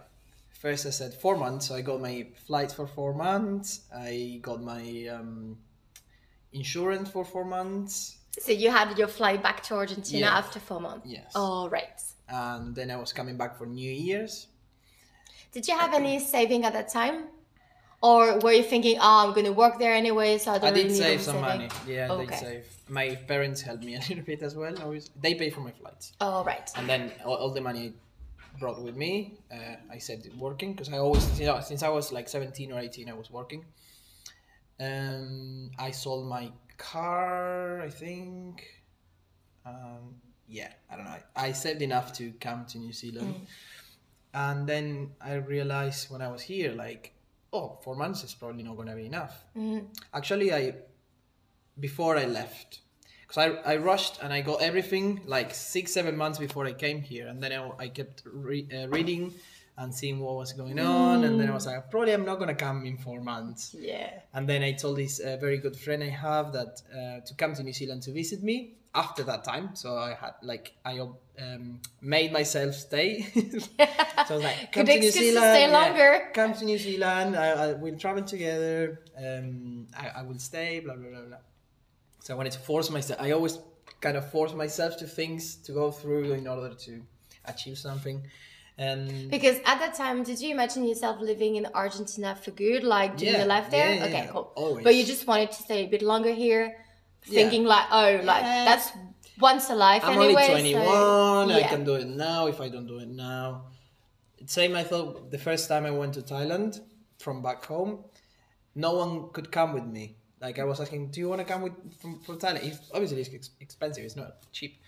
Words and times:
First, 0.60 0.86
I 0.86 0.90
said 0.90 1.14
four 1.14 1.38
months. 1.38 1.68
So 1.68 1.76
I 1.76 1.82
got 1.82 2.02
my 2.02 2.26
flight 2.48 2.72
for 2.72 2.88
four 2.88 3.14
months. 3.14 3.82
I 3.96 4.40
got 4.42 4.62
my 4.62 5.08
um, 5.08 5.58
insurance 6.54 7.10
for 7.10 7.24
four 7.24 7.46
months. 7.46 8.18
So 8.40 8.52
you 8.52 8.70
had 8.70 8.98
your 8.98 9.08
flight 9.08 9.42
back 9.42 9.64
to 9.64 9.76
Argentina 9.76 10.28
Yeah. 10.28 10.38
after 10.38 10.60
four 10.60 10.80
months. 10.80 11.08
Yes. 11.08 11.32
All 11.36 11.70
right. 11.70 12.02
and 12.30 12.76
then 12.76 12.92
I 12.92 12.98
was 12.98 13.14
coming 13.14 13.38
back 13.38 13.58
for 13.58 13.66
New 13.66 13.90
Year's. 13.92 14.48
Did 15.54 15.66
you 15.68 15.78
have 15.78 15.94
any 15.94 16.20
saving 16.20 16.66
at 16.66 16.74
that 16.74 16.90
time? 16.90 17.18
Or 18.02 18.38
were 18.40 18.52
you 18.52 18.64
thinking, 18.64 18.98
oh, 19.00 19.18
I'm 19.28 19.34
going 19.34 19.46
to 19.46 19.54
work 19.54 19.80
there 19.80 19.94
anyway, 19.94 20.38
so 20.38 20.52
I 20.52 20.56
I 20.56 20.60
don't 20.60 20.74
did 20.74 20.84
really 20.88 20.90
need 21.00 21.06
save 21.08 21.22
some 21.22 21.36
saving? 21.36 21.50
money. 21.50 21.70
Yeah, 21.88 22.08
I 22.12 22.16
Okay. 22.16 22.26
did 22.26 22.36
save. 22.48 22.66
My 22.90 23.08
parents 23.32 23.60
helped 23.62 23.84
me 23.84 23.96
a 24.00 24.00
little 24.10 24.24
bit 24.32 24.42
as 24.44 24.54
well. 24.56 24.74
Always, 24.84 25.10
they 25.20 25.34
pay 25.36 25.50
for 25.50 25.62
my 25.62 25.72
flights, 25.72 26.06
All 26.22 26.44
right. 26.44 26.70
and 26.76 26.88
then 26.92 27.12
all, 27.26 27.36
all 27.42 27.50
the 27.60 27.62
money 27.70 27.84
I 27.88 27.92
brought 28.60 28.82
with 28.82 28.96
me, 28.96 29.40
uh, 29.52 29.76
I 29.92 29.98
said 29.98 30.26
it 30.26 30.36
working 30.38 30.74
because 30.74 30.92
I 30.92 30.98
always, 30.98 31.40
you 31.40 31.46
know, 31.46 31.60
since 31.62 31.84
I 31.84 31.90
was 31.90 32.12
like 32.12 32.28
seventeen 32.30 32.72
or 32.72 32.80
eighteen, 32.80 33.10
I 33.10 33.14
was 33.14 33.30
working. 33.32 33.66
Um, 34.80 35.72
I 35.80 35.92
sold 35.92 36.28
my 36.28 36.52
car, 36.78 37.82
I 37.82 37.90
think. 37.90 38.64
Um, 39.66 40.16
yeah, 40.48 40.72
I 40.90 40.96
don't 40.96 41.06
know. 41.06 41.12
I, 41.36 41.48
I 41.48 41.52
saved 41.52 41.82
enough 41.82 42.14
to 42.14 42.32
come 42.40 42.66
to 42.68 42.78
New 42.78 42.94
Zealand, 42.94 43.48
and 44.34 44.68
then 44.68 45.12
I 45.20 45.34
realized 45.34 46.10
when 46.10 46.22
I 46.22 46.30
was 46.30 46.42
here, 46.42 46.72
like, 46.72 47.14
oh, 47.52 47.78
four 47.84 47.96
months 47.96 48.24
is 48.24 48.34
probably 48.34 48.64
not 48.64 48.78
gonna 48.78 48.96
be 48.96 49.06
enough. 49.06 49.44
Actually, 50.14 50.54
I 50.54 50.76
before 51.80 52.18
I 52.18 52.26
left, 52.26 52.82
because 53.28 53.60
I, 53.66 53.74
I 53.74 53.78
rushed 53.78 54.22
and 54.24 54.32
I 54.32 54.42
got 54.42 54.62
everything 54.62 55.22
like 55.26 55.54
six 55.54 55.92
seven 55.94 56.16
months 56.16 56.40
before 56.40 56.66
I 56.66 56.74
came 56.74 57.02
here, 57.02 57.28
and 57.28 57.42
then 57.44 57.52
I, 57.52 57.72
I 57.80 57.88
kept 57.90 58.24
re- 58.26 58.68
uh, 58.74 58.88
reading 58.88 59.34
and 59.80 59.94
seeing 59.94 60.20
what 60.20 60.36
was 60.36 60.54
going 60.54 60.80
on, 60.80 61.24
and 61.24 61.40
then 61.40 61.50
I 61.50 61.54
was 61.54 61.68
like, 61.68 61.92
probably 61.92 62.12
I'm 62.14 62.26
not 62.26 62.40
gonna 62.40 62.56
come 62.56 62.86
in 62.86 62.98
four 62.98 63.22
months. 63.22 63.76
Yeah. 63.78 64.10
And 64.34 64.48
then 64.50 64.64
I 64.64 64.72
told 64.72 64.98
this 64.98 65.20
uh, 65.20 65.38
very 65.40 65.58
good 65.58 65.76
friend 65.76 66.02
I 66.02 66.10
have 66.10 66.54
that 66.54 66.82
uh, 66.92 67.20
to 67.26 67.34
come 67.36 67.54
to 67.56 67.64
New 67.64 67.74
Zealand 67.74 68.02
to 68.04 68.12
visit 68.12 68.42
me 68.42 68.74
after 68.96 69.22
that 69.24 69.44
time. 69.44 69.76
So 69.76 69.96
I 69.96 70.16
had 70.16 70.34
like 70.42 70.74
I 70.84 71.00
um, 71.00 71.80
made 72.02 72.32
myself 72.34 72.74
stay. 72.74 73.22
so 73.60 73.70
I 73.78 74.26
was 74.32 74.44
like, 74.44 74.72
come 74.72 74.86
Good 74.86 74.94
to 74.94 75.00
New 75.00 75.08
excuse 75.08 75.14
to 75.14 75.20
Zealand. 75.20 75.54
stay 75.56 75.72
longer. 75.72 76.30
come 76.34 76.54
to 76.54 76.66
New 76.66 76.78
Zealand. 76.80 77.36
I, 77.36 77.48
I 77.50 77.74
we'll 77.74 78.00
travel 78.00 78.24
together. 78.24 79.02
Um, 79.16 79.86
I, 79.96 80.20
I 80.20 80.22
will 80.24 80.40
stay. 80.40 80.80
Blah 80.80 80.96
blah 80.96 81.10
blah 81.10 81.22
blah. 81.22 81.38
So 82.28 82.34
I 82.34 82.38
wanted 82.38 82.52
to 82.52 82.60
force 82.60 82.90
myself. 82.90 83.22
I 83.22 83.32
always 83.32 83.58
kind 84.02 84.18
of 84.18 84.30
force 84.30 84.54
myself 84.54 84.98
to 84.98 85.08
things 85.08 85.56
to 85.66 85.72
go 85.72 85.92
through 85.92 86.34
in 86.34 86.46
order 86.46 86.76
to 86.76 87.02
achieve 87.46 87.78
something. 87.78 88.22
And 88.78 89.32
Because 89.32 89.60
at 89.60 89.80
that 89.80 89.94
time, 89.96 90.24
did 90.24 90.42
you 90.42 90.50
imagine 90.52 90.84
yourself 90.84 91.22
living 91.22 91.56
in 91.56 91.66
Argentina 91.74 92.36
for 92.36 92.52
good, 92.52 92.84
like 92.84 93.16
doing 93.16 93.32
Yeah, 93.32 93.38
your 93.38 93.48
life 93.48 93.70
there? 93.72 93.96
yeah, 93.96 94.08
okay, 94.08 94.24
yeah, 94.26 94.34
cool. 94.34 94.52
always. 94.58 94.84
But 94.84 94.96
you 94.96 95.06
just 95.06 95.26
wanted 95.26 95.54
to 95.54 95.60
stay 95.68 95.86
a 95.86 95.88
bit 95.88 96.02
longer 96.02 96.34
here, 96.34 96.76
thinking 97.22 97.64
like, 97.64 97.86
oh, 97.92 98.20
like 98.32 98.44
that's 98.44 98.92
once 99.40 99.70
a 99.70 99.76
life 99.76 100.04
I'm 100.04 100.20
anyway. 100.20 100.48
only 100.50 100.74
21. 100.74 100.84
so, 101.48 101.56
I 101.56 101.64
can 101.64 101.86
do 101.86 101.96
it 101.96 102.08
now 102.08 102.48
if 102.48 102.60
I 102.60 102.68
don't 102.68 102.88
do 102.88 103.00
it 103.00 103.08
now. 103.08 103.68
Same, 104.48 104.76
I 104.76 104.84
thought 104.84 105.32
the 105.32 105.38
first 105.38 105.70
time 105.70 105.86
I 105.86 105.92
went 105.92 106.16
to 106.16 106.22
Thailand 106.22 106.82
from 107.20 107.42
back 107.42 107.64
home, 107.64 108.04
no 108.76 108.92
one 108.96 109.30
could 109.32 109.50
come 109.50 109.72
with 109.72 109.86
me. 109.86 110.18
Like 110.42 110.60
I 110.60 110.64
was 110.64 110.80
asking, 110.80 111.10
do 111.12 111.20
you 111.20 111.30
want 111.30 111.40
to 111.40 111.46
come 111.46 111.62
with 111.62 111.74
from, 112.00 112.20
from 112.22 112.38
Thailand? 112.38 112.64
If, 112.64 112.80
obviously, 112.94 113.22
it's 113.22 113.34
ex- 113.34 113.50
expensive. 113.60 114.04
It's 114.04 114.16
not 114.16 114.52
cheap. 114.52 114.80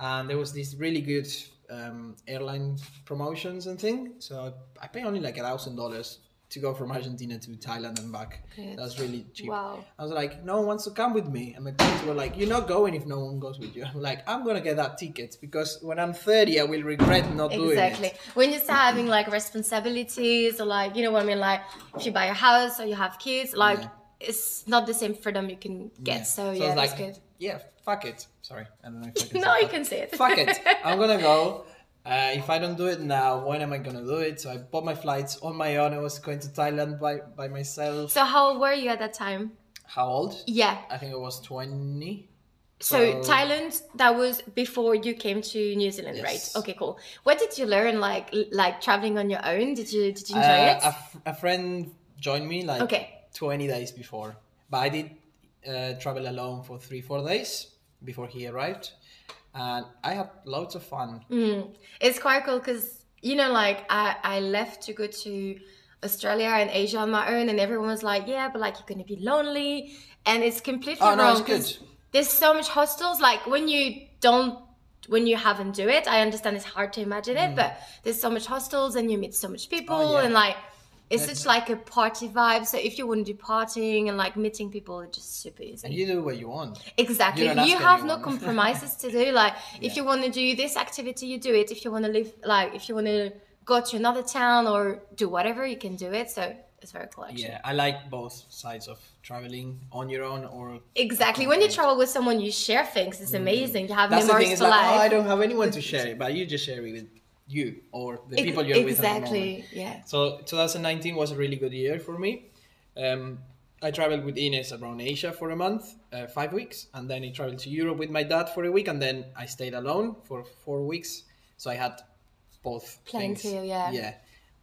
And 0.00 0.30
there 0.30 0.38
was 0.38 0.52
this 0.52 0.74
really 0.74 1.00
good 1.00 1.28
um, 1.70 2.16
airline 2.26 2.78
promotions 3.04 3.66
and 3.66 3.78
thing. 3.78 4.14
So 4.20 4.54
I 4.80 4.86
paid 4.86 5.04
only 5.04 5.20
like 5.20 5.36
a 5.38 5.42
thousand 5.42 5.76
dollars 5.76 6.18
to 6.50 6.60
go 6.60 6.72
from 6.72 6.90
Argentina 6.90 7.38
to 7.38 7.50
Thailand 7.50 7.98
and 7.98 8.10
back. 8.10 8.42
Good. 8.56 8.78
That 8.78 8.82
was 8.82 8.98
really 8.98 9.26
cheap. 9.34 9.50
Wow. 9.50 9.84
I 9.98 10.02
was 10.02 10.12
like, 10.12 10.44
no 10.44 10.56
one 10.58 10.66
wants 10.66 10.84
to 10.84 10.92
come 10.92 11.12
with 11.12 11.28
me. 11.28 11.52
And 11.54 11.62
my 11.62 11.72
parents 11.72 12.04
were 12.06 12.14
like, 12.14 12.38
you're 12.38 12.48
not 12.48 12.66
going 12.66 12.94
if 12.94 13.04
no 13.04 13.20
one 13.20 13.38
goes 13.38 13.58
with 13.58 13.76
you. 13.76 13.84
I'm 13.94 14.00
like, 14.00 14.26
I'm 14.26 14.44
going 14.44 14.56
to 14.56 14.62
get 14.62 14.76
that 14.76 14.96
ticket 14.96 15.36
because 15.42 15.78
when 15.82 15.98
I'm 15.98 16.14
30, 16.14 16.60
I 16.60 16.64
will 16.64 16.82
regret 16.82 17.30
not 17.34 17.50
doing 17.50 17.68
it. 17.70 17.72
Exactly. 17.72 18.12
When 18.32 18.50
you 18.50 18.60
start 18.60 18.80
having 18.80 19.08
like 19.08 19.30
responsibilities 19.30 20.58
or 20.58 20.64
like, 20.64 20.96
you 20.96 21.02
know 21.02 21.10
what 21.10 21.22
I 21.22 21.26
mean? 21.26 21.38
Like 21.38 21.60
if 21.96 22.06
you 22.06 22.12
buy 22.12 22.26
a 22.26 22.32
house 22.34 22.80
or 22.80 22.86
you 22.86 22.94
have 22.94 23.18
kids, 23.18 23.54
like 23.54 23.80
Yeah. 23.80 23.88
It's 24.20 24.66
not 24.66 24.86
the 24.86 24.94
same 24.94 25.14
freedom 25.14 25.48
you 25.50 25.56
can 25.56 25.90
get. 26.02 26.26
So, 26.26 26.50
I 26.50 26.54
yeah, 26.54 26.66
was 26.66 26.74
that's 26.74 26.92
like, 26.92 26.96
good. 26.98 27.18
yeah, 27.38 27.58
fuck 27.84 28.04
it. 28.04 28.26
Sorry, 28.42 28.66
I 28.82 28.88
don't 28.88 29.00
know 29.00 29.08
if 29.14 29.22
I 29.22 29.26
can 29.28 29.40
No, 29.46 29.54
say 29.54 29.60
you 29.62 29.68
can 29.68 29.84
say 29.84 30.00
it. 30.02 30.14
Fuck 30.16 30.38
it. 30.38 30.58
I'm 30.84 30.98
going 30.98 31.16
to 31.16 31.22
go. 31.22 31.64
Uh, 32.06 32.30
if 32.34 32.48
I 32.48 32.58
don't 32.58 32.76
do 32.78 32.86
it 32.86 33.00
now, 33.00 33.46
when 33.46 33.60
am 33.60 33.72
I 33.72 33.78
going 33.78 33.96
to 33.96 34.04
do 34.04 34.16
it? 34.18 34.40
So 34.40 34.50
I 34.50 34.56
bought 34.56 34.84
my 34.84 34.94
flights 34.94 35.36
on 35.42 35.56
my 35.56 35.76
own. 35.76 35.92
I 35.92 35.98
was 35.98 36.18
going 36.18 36.38
to 36.40 36.48
Thailand 36.48 36.98
by, 36.98 37.18
by 37.36 37.48
myself. 37.48 38.12
So 38.12 38.24
how 38.24 38.48
old 38.48 38.60
were 38.60 38.72
you 38.72 38.88
at 38.88 38.98
that 39.00 39.12
time? 39.12 39.52
How 39.84 40.06
old? 40.06 40.42
Yeah. 40.46 40.78
I 40.90 40.96
think 40.96 41.12
I 41.12 41.16
was 41.16 41.40
20. 41.42 42.28
So, 42.80 43.22
So- 43.22 43.30
Thailand, 43.32 43.82
that 43.96 44.14
was 44.16 44.40
before 44.54 44.94
you 44.94 45.12
came 45.14 45.42
to 45.42 45.76
New 45.76 45.90
Zealand, 45.90 46.16
Yes. 46.18 46.24
right? 46.54 46.60
Okay, 46.62 46.74
cool. 46.78 46.98
What 47.24 47.38
did 47.38 47.58
you 47.58 47.66
learn, 47.66 48.00
like 48.00 48.30
like 48.52 48.80
traveling 48.80 49.18
on 49.18 49.28
your 49.28 49.44
own? 49.44 49.74
Did 49.74 49.92
you 49.92 50.12
did 50.12 50.30
you 50.30 50.36
enjoy 50.36 50.48
Uh, 50.48 50.76
it? 50.76 50.82
a, 50.84 50.86
f- 50.86 51.16
a 51.26 51.34
friend 51.34 51.90
joined 52.18 52.48
me 52.48 52.64
like 52.64 52.82
Okay. 52.82 53.17
20 53.34 53.66
days 53.66 53.90
before 53.92 54.36
but 54.70 54.78
i 54.78 54.88
did 54.88 55.10
uh, 55.68 55.94
travel 56.00 56.28
alone 56.28 56.62
for 56.62 56.78
three 56.78 57.00
four 57.00 57.26
days 57.26 57.68
before 58.04 58.26
he 58.26 58.46
arrived 58.46 58.92
and 59.54 59.84
i 60.04 60.12
had 60.14 60.28
loads 60.44 60.74
of 60.74 60.82
fun 60.82 61.20
Mm. 61.30 61.74
It's 62.00 62.18
quite 62.18 62.44
cool 62.44 62.58
because 62.58 62.98
you 63.22 63.34
know, 63.34 63.50
like 63.50 63.84
I 63.90 64.16
I 64.22 64.40
left 64.40 64.82
to 64.82 64.92
go 64.92 65.06
to 65.06 65.58
Australia 66.04 66.46
and 66.46 66.70
Asia 66.70 66.98
on 66.98 67.10
my 67.10 67.34
own, 67.34 67.48
and 67.48 67.58
everyone 67.58 67.88
was 67.88 68.02
like, 68.02 68.26
"Yeah, 68.26 68.48
but 68.48 68.60
like 68.60 68.74
you're 68.78 68.86
gonna 68.86 69.04
be 69.04 69.16
lonely," 69.16 69.92
and 70.24 70.42
it's 70.42 70.60
completely 70.60 71.04
Oh, 71.06 71.14
no, 71.14 71.44
it's 71.46 71.78
There's 72.12 72.28
so 72.28 72.54
much 72.54 72.68
hostels. 72.68 73.20
Like 73.20 73.46
when 73.46 73.68
you 73.68 74.06
don't. 74.20 74.64
When 75.08 75.26
you 75.26 75.36
haven't 75.38 75.74
do 75.74 75.88
it, 75.88 76.06
I 76.06 76.20
understand 76.20 76.54
it's 76.56 76.66
hard 76.66 76.92
to 76.92 77.00
imagine 77.00 77.38
it, 77.38 77.56
but 77.56 77.80
there's 78.02 78.20
so 78.20 78.28
much 78.28 78.44
hostels 78.44 78.94
and 78.94 79.10
you 79.10 79.16
meet 79.16 79.34
so 79.34 79.48
much 79.48 79.70
people 79.70 79.96
Mm. 79.96 80.04
Oh, 80.04 80.18
yeah. 80.18 80.24
and 80.24 80.34
like 80.34 80.56
it's 81.10 81.24
such 81.24 81.46
like 81.46 81.70
a 81.70 81.76
party 81.76 82.28
vibe. 82.28 82.66
So 82.66 82.78
if 82.78 82.98
you 82.98 83.06
want 83.06 83.26
to 83.26 83.32
do 83.32 83.38
partying 83.38 84.08
and 84.08 84.16
like 84.16 84.36
meeting 84.36 84.70
people, 84.70 85.00
it's 85.00 85.16
just 85.16 85.40
super 85.42 85.62
easy. 85.62 85.86
and 85.86 85.94
you 85.94 86.06
do 86.06 86.22
what 86.22 86.38
you 86.38 86.48
want 86.48 86.78
Exactly. 86.98 87.46
You 87.46 87.62
You, 87.62 87.78
have 87.78 88.04
no 88.04 88.18
compromises 88.30 88.94
to 88.96 89.10
do. 89.10 89.32
Like, 89.32 89.54
if 89.80 89.96
you 89.96 90.04
want 90.04 90.24
to 90.24 90.30
do 90.30 90.54
this 90.54 90.76
activity, 90.76 91.26
you 91.26 91.38
do 91.38 91.54
it. 91.54 91.70
If 91.70 91.84
you 91.84 91.90
want 91.90 92.04
to 92.04 92.10
live, 92.10 92.32
like, 92.44 92.74
if 92.74 92.88
you 92.88 92.94
want 92.94 93.06
to 93.06 93.32
go 93.64 93.80
to 93.80 93.96
another 93.96 94.22
town 94.22 94.66
or 94.66 95.02
do 95.14 95.28
whatever, 95.28 95.66
you 95.66 95.76
can 95.76 95.96
do 95.96 96.12
it. 96.12 96.30
So 96.30 96.54
it's 96.82 96.92
very 96.92 97.08
cool 97.12 97.24
actually. 97.24 97.42
Yeah, 97.42 97.60
I 97.64 97.72
like 97.72 98.08
both 98.08 98.44
sides 98.48 98.86
of 98.86 98.98
traveling 99.22 99.80
on 99.92 100.08
your 100.08 100.24
own 100.24 100.44
or 100.44 100.80
Exactly. 100.94 101.46
When 101.46 101.60
you 101.60 101.68
travel 101.68 101.96
with 101.96 102.08
someone, 102.08 102.40
you 102.40 102.52
share 102.52 102.86
things. 102.86 103.20
It's 103.20 103.32
mm-hmm. 103.32 103.42
amazing. 103.42 103.88
You 103.88 103.94
have. 103.94 104.10
That's 104.10 104.26
the 104.26 104.32
memories 104.32 104.46
thing. 104.46 104.52
It's 104.52 104.62
for 104.62 104.68
like, 104.68 104.84
oh, 104.84 105.04
I 105.06 105.08
don't 105.08 105.26
have 105.26 105.40
anyone 105.40 105.70
to 105.72 105.80
share 105.90 106.06
it, 106.06 106.18
but 106.18 106.34
you 106.34 106.46
just 106.46 106.64
share 106.64 106.78
it 106.78 106.92
with 106.92 107.06
you 107.48 107.80
or 107.92 108.20
the 108.28 108.36
people 108.36 108.64
you're 108.64 108.84
with. 108.84 108.98
The 108.98 109.02
moment. 109.02 109.24
exactly. 109.24 109.64
Yeah. 109.72 110.04
So 110.04 110.38
2019 110.44 111.16
was 111.16 111.32
a 111.32 111.36
really 111.36 111.56
good 111.56 111.72
year 111.72 111.98
for 111.98 112.18
me. 112.18 112.50
Um, 112.96 113.38
I 113.82 113.90
traveled 113.90 114.24
with 114.24 114.36
Ines 114.36 114.72
around 114.72 115.00
Asia 115.00 115.32
for 115.32 115.50
a 115.50 115.56
month, 115.56 115.94
uh, 116.12 116.26
five 116.26 116.52
weeks, 116.52 116.88
and 116.94 117.08
then 117.08 117.22
I 117.22 117.30
traveled 117.30 117.60
to 117.60 117.70
Europe 117.70 117.98
with 117.98 118.10
my 118.10 118.24
dad 118.24 118.48
for 118.48 118.64
a 118.64 118.72
week, 118.72 118.88
and 118.88 119.00
then 119.00 119.26
I 119.36 119.46
stayed 119.46 119.74
alone 119.74 120.16
for 120.24 120.44
four 120.64 120.84
weeks. 120.84 121.22
So 121.56 121.70
I 121.70 121.74
had 121.74 122.00
both. 122.62 122.98
Plenty, 123.04 123.34
things. 123.34 123.66
yeah. 123.66 123.90
Yeah, 123.90 124.14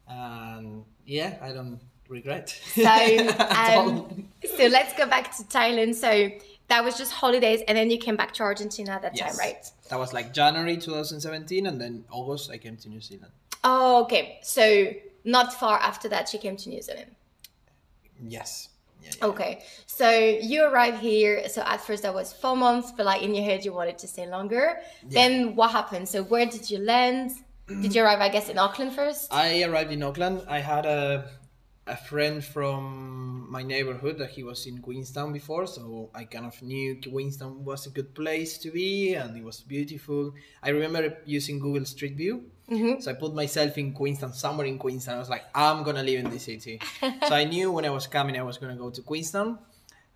and 0.07 0.83
yeah, 1.05 1.37
I 1.41 1.53
don't 1.53 1.79
regret. 2.09 2.49
So, 2.73 2.83
um, 3.39 4.27
so 4.57 4.67
let's 4.67 4.93
go 4.97 5.07
back 5.07 5.35
to 5.37 5.43
Thailand. 5.43 5.95
So 5.95 6.29
that 6.67 6.83
was 6.83 6.97
just 6.97 7.11
holidays, 7.11 7.61
and 7.67 7.77
then 7.77 7.89
you 7.91 7.97
came 7.97 8.15
back 8.15 8.33
to 8.35 8.43
Argentina 8.43 8.91
at 8.91 9.01
that 9.03 9.15
time, 9.15 9.27
Yes. 9.27 9.37
right? 9.39 9.71
That 9.89 9.99
was 9.99 10.13
like 10.13 10.33
January 10.33 10.77
2017, 10.77 11.65
and 11.65 11.79
then 11.79 12.05
August 12.11 12.49
I 12.51 12.57
came 12.57 12.77
to 12.77 12.89
New 12.89 13.01
Zealand. 13.01 13.31
Oh, 13.63 14.03
okay. 14.03 14.39
So 14.43 14.91
not 15.23 15.53
far 15.53 15.79
after 15.79 16.07
that, 16.09 16.33
you 16.33 16.39
came 16.39 16.55
to 16.57 16.69
New 16.69 16.81
Zealand. 16.81 17.15
Yes. 18.27 18.69
Yeah, 19.03 19.11
yeah. 19.19 19.25
Okay. 19.27 19.63
So 19.85 20.09
you 20.09 20.65
arrived 20.65 20.99
here. 20.99 21.47
So 21.49 21.61
at 21.61 21.81
first 21.81 22.03
that 22.03 22.13
was 22.13 22.33
four 22.33 22.55
months, 22.55 22.91
but 22.95 23.05
like 23.05 23.21
in 23.21 23.35
your 23.35 23.43
head 23.43 23.63
you 23.65 23.73
wanted 23.73 23.97
to 23.99 24.07
stay 24.07 24.27
longer. 24.27 24.79
Then 25.03 25.55
what 25.55 25.71
happened? 25.71 26.07
So 26.09 26.23
where 26.23 26.45
did 26.45 26.69
you 26.69 26.79
land? 26.79 27.31
Did 27.67 27.95
you 27.95 28.03
arrive, 28.03 28.19
I 28.21 28.29
guess, 28.29 28.47
in 28.49 28.59
Auckland 28.59 28.93
first? 28.93 29.33
I 29.33 29.63
arrived 29.63 29.91
in 29.91 30.03
Auckland. 30.03 30.43
I 30.47 30.59
had 30.59 30.85
a 30.85 31.27
a 31.87 31.95
friend 31.95 32.43
from 32.43 33.45
my 33.49 33.61
neighborhood 33.61 34.17
that 34.17 34.31
he 34.31 34.43
was 34.43 34.65
in 34.65 34.79
Queenstown 34.79 35.31
before, 35.31 35.67
so 35.67 36.09
I 36.15 36.23
kind 36.23 36.45
of 36.45 36.59
knew 36.61 36.99
Queenstown 36.99 37.63
was 37.63 37.85
a 37.85 37.91
good 37.91 38.15
place 38.15 38.57
to 38.59 38.71
be 38.71 39.13
and 39.13 39.37
it 39.37 39.43
was 39.43 39.61
beautiful. 39.61 40.33
I 40.63 40.69
remember 40.69 41.17
using 41.25 41.59
Google 41.59 41.85
Street 41.85 42.15
View, 42.15 42.45
mm-hmm. 42.69 43.01
so 43.01 43.11
I 43.11 43.13
put 43.13 43.35
myself 43.35 43.77
in 43.77 43.93
Queenstown, 43.93 44.33
somewhere 44.33 44.65
in 44.65 44.79
Queenstown. 44.79 45.15
I 45.15 45.19
was 45.19 45.29
like, 45.29 45.45
I'm 45.53 45.83
gonna 45.83 46.03
live 46.03 46.25
in 46.25 46.31
this 46.31 46.43
city. 46.43 46.81
so 47.01 47.35
I 47.35 47.43
knew 47.43 47.71
when 47.71 47.85
I 47.85 47.91
was 47.91 48.07
coming, 48.07 48.37
I 48.37 48.43
was 48.43 48.57
gonna 48.57 48.75
go 48.75 48.89
to 48.89 49.01
Queenstown. 49.03 49.59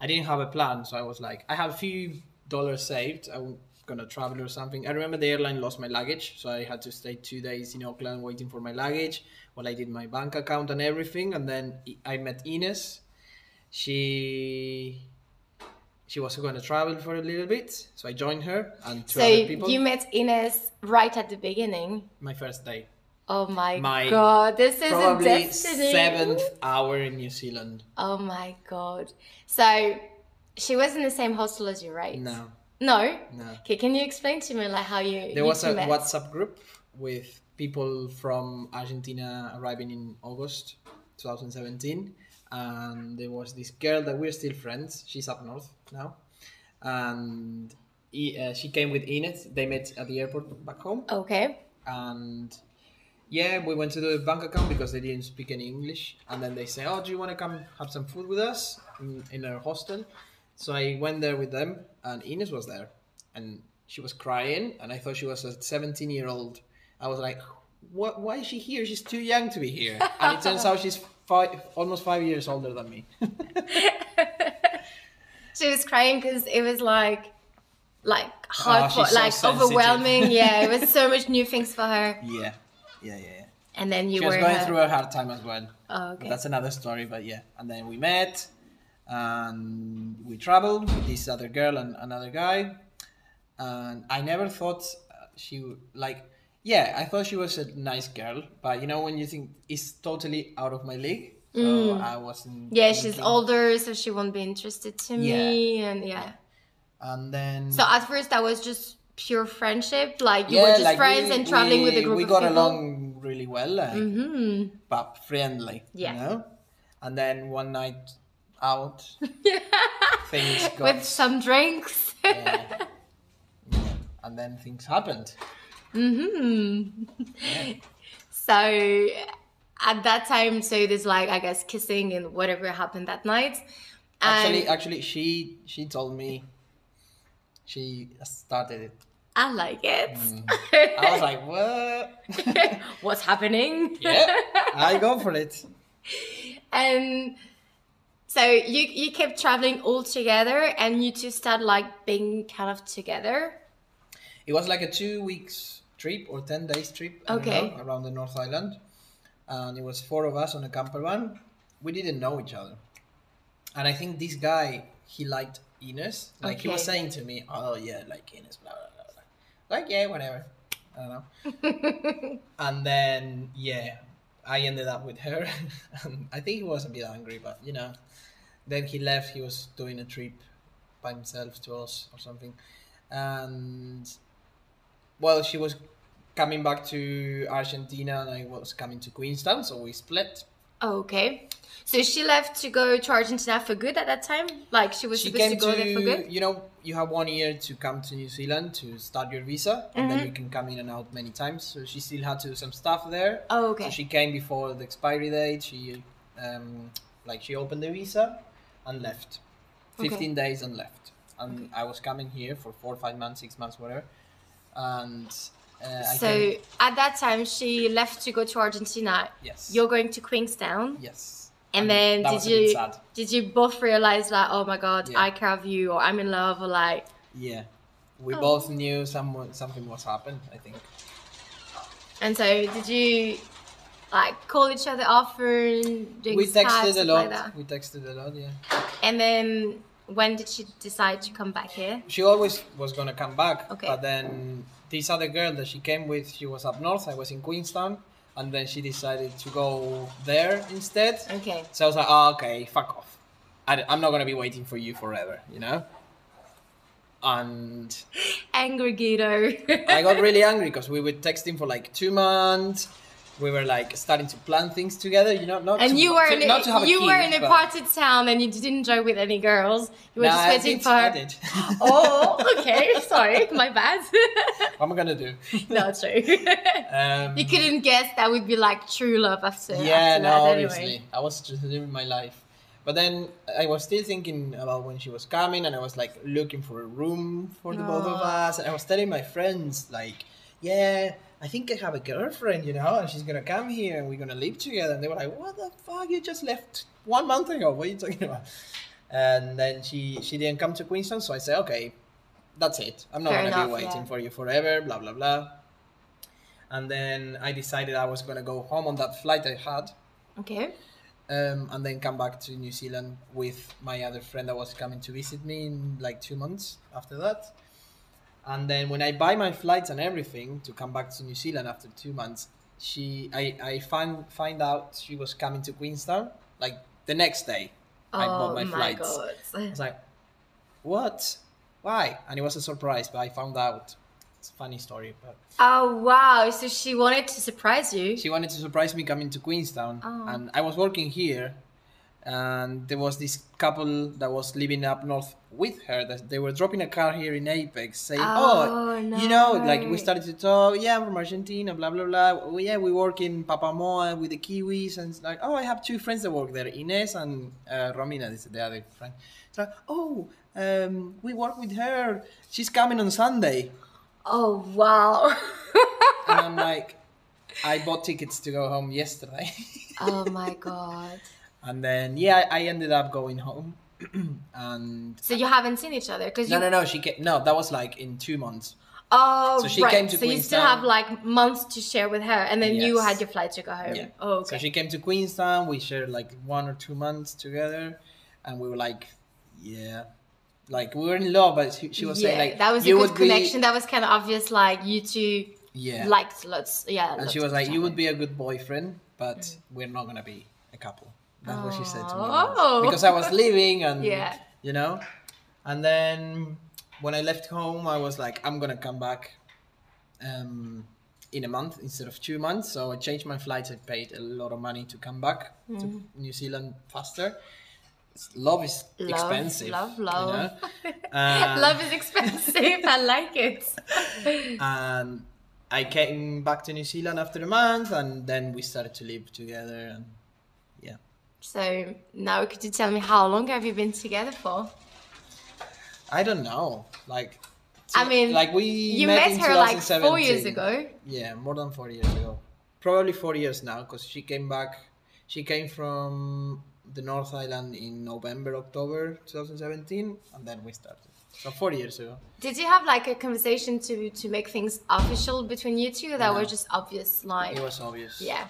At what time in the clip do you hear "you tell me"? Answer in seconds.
432.64-433.00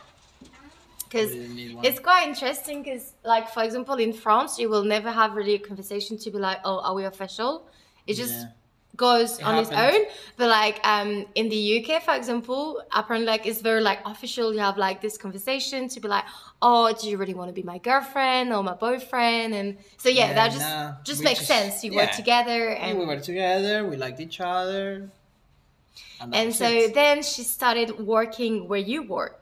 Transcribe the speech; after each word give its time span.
Because 1.09 1.31
didn't 1.31 1.55
need 1.55 1.75
one. 1.75 1.85
it's 1.85 1.99
quite 1.99 2.27
interesting. 2.27 2.83
Because 2.83 3.13
like 3.23 3.49
for 3.49 3.63
example, 3.63 3.95
in 3.95 4.13
France, 4.13 4.59
you 4.59 4.69
will 4.69 4.83
never 4.83 5.11
have 5.11 5.33
really 5.35 5.55
a 5.55 5.59
conversation 5.59 6.17
to 6.19 6.31
be 6.31 6.37
like, 6.37 6.59
oh, 6.65 6.79
are 6.85 6.93
we 6.93 7.03
official? 7.05 7.67
It 8.07 8.13
just 8.15 8.33
Yeah. 8.33 8.45
goes 8.95 9.39
It 9.39 9.45
on 9.45 9.55
its 9.63 9.71
own. 9.71 10.01
But 10.37 10.47
like 10.49 10.77
um 10.93 11.25
in 11.35 11.49
the 11.49 11.61
UK, 11.77 11.89
for 12.03 12.13
example, 12.15 12.63
apparently 12.99 13.27
like 13.33 13.45
it's 13.49 13.61
very 13.61 13.81
like 13.81 13.99
official. 14.05 14.53
You 14.53 14.59
have 14.59 14.77
like 14.77 15.01
this 15.01 15.17
conversation 15.17 15.87
to 15.93 15.99
be 15.99 16.07
like, 16.07 16.25
oh, 16.61 16.93
do 16.99 17.09
you 17.09 17.17
really 17.17 17.33
want 17.33 17.49
to 17.49 17.53
be 17.61 17.63
my 17.63 17.77
girlfriend 17.79 18.51
or 18.53 18.61
my 18.63 18.73
boyfriend? 18.73 19.53
And 19.59 19.77
so 19.97 20.09
yeah, 20.09 20.27
Yeah, 20.27 20.33
that 20.39 20.47
just 20.57 20.61
nah, 20.69 20.93
just 21.09 21.23
makes 21.23 21.39
just- 21.39 21.47
sense. 21.55 21.83
You 21.83 21.91
work 21.95 22.09
yeah. 22.11 22.21
together 22.21 22.61
And 22.69 22.91
and 22.91 22.99
we 22.99 23.05
were 23.05 23.19
together. 23.31 23.87
We 23.87 23.95
liked 23.97 24.19
each 24.19 24.39
other. 24.41 25.09
And, 26.21 26.35
and 26.35 26.53
so 26.53 26.67
it. 26.67 26.93
then 26.93 27.23
she 27.23 27.43
started 27.43 27.89
working 28.15 28.67
where 28.67 28.79
you 28.91 29.03
work. 29.03 29.41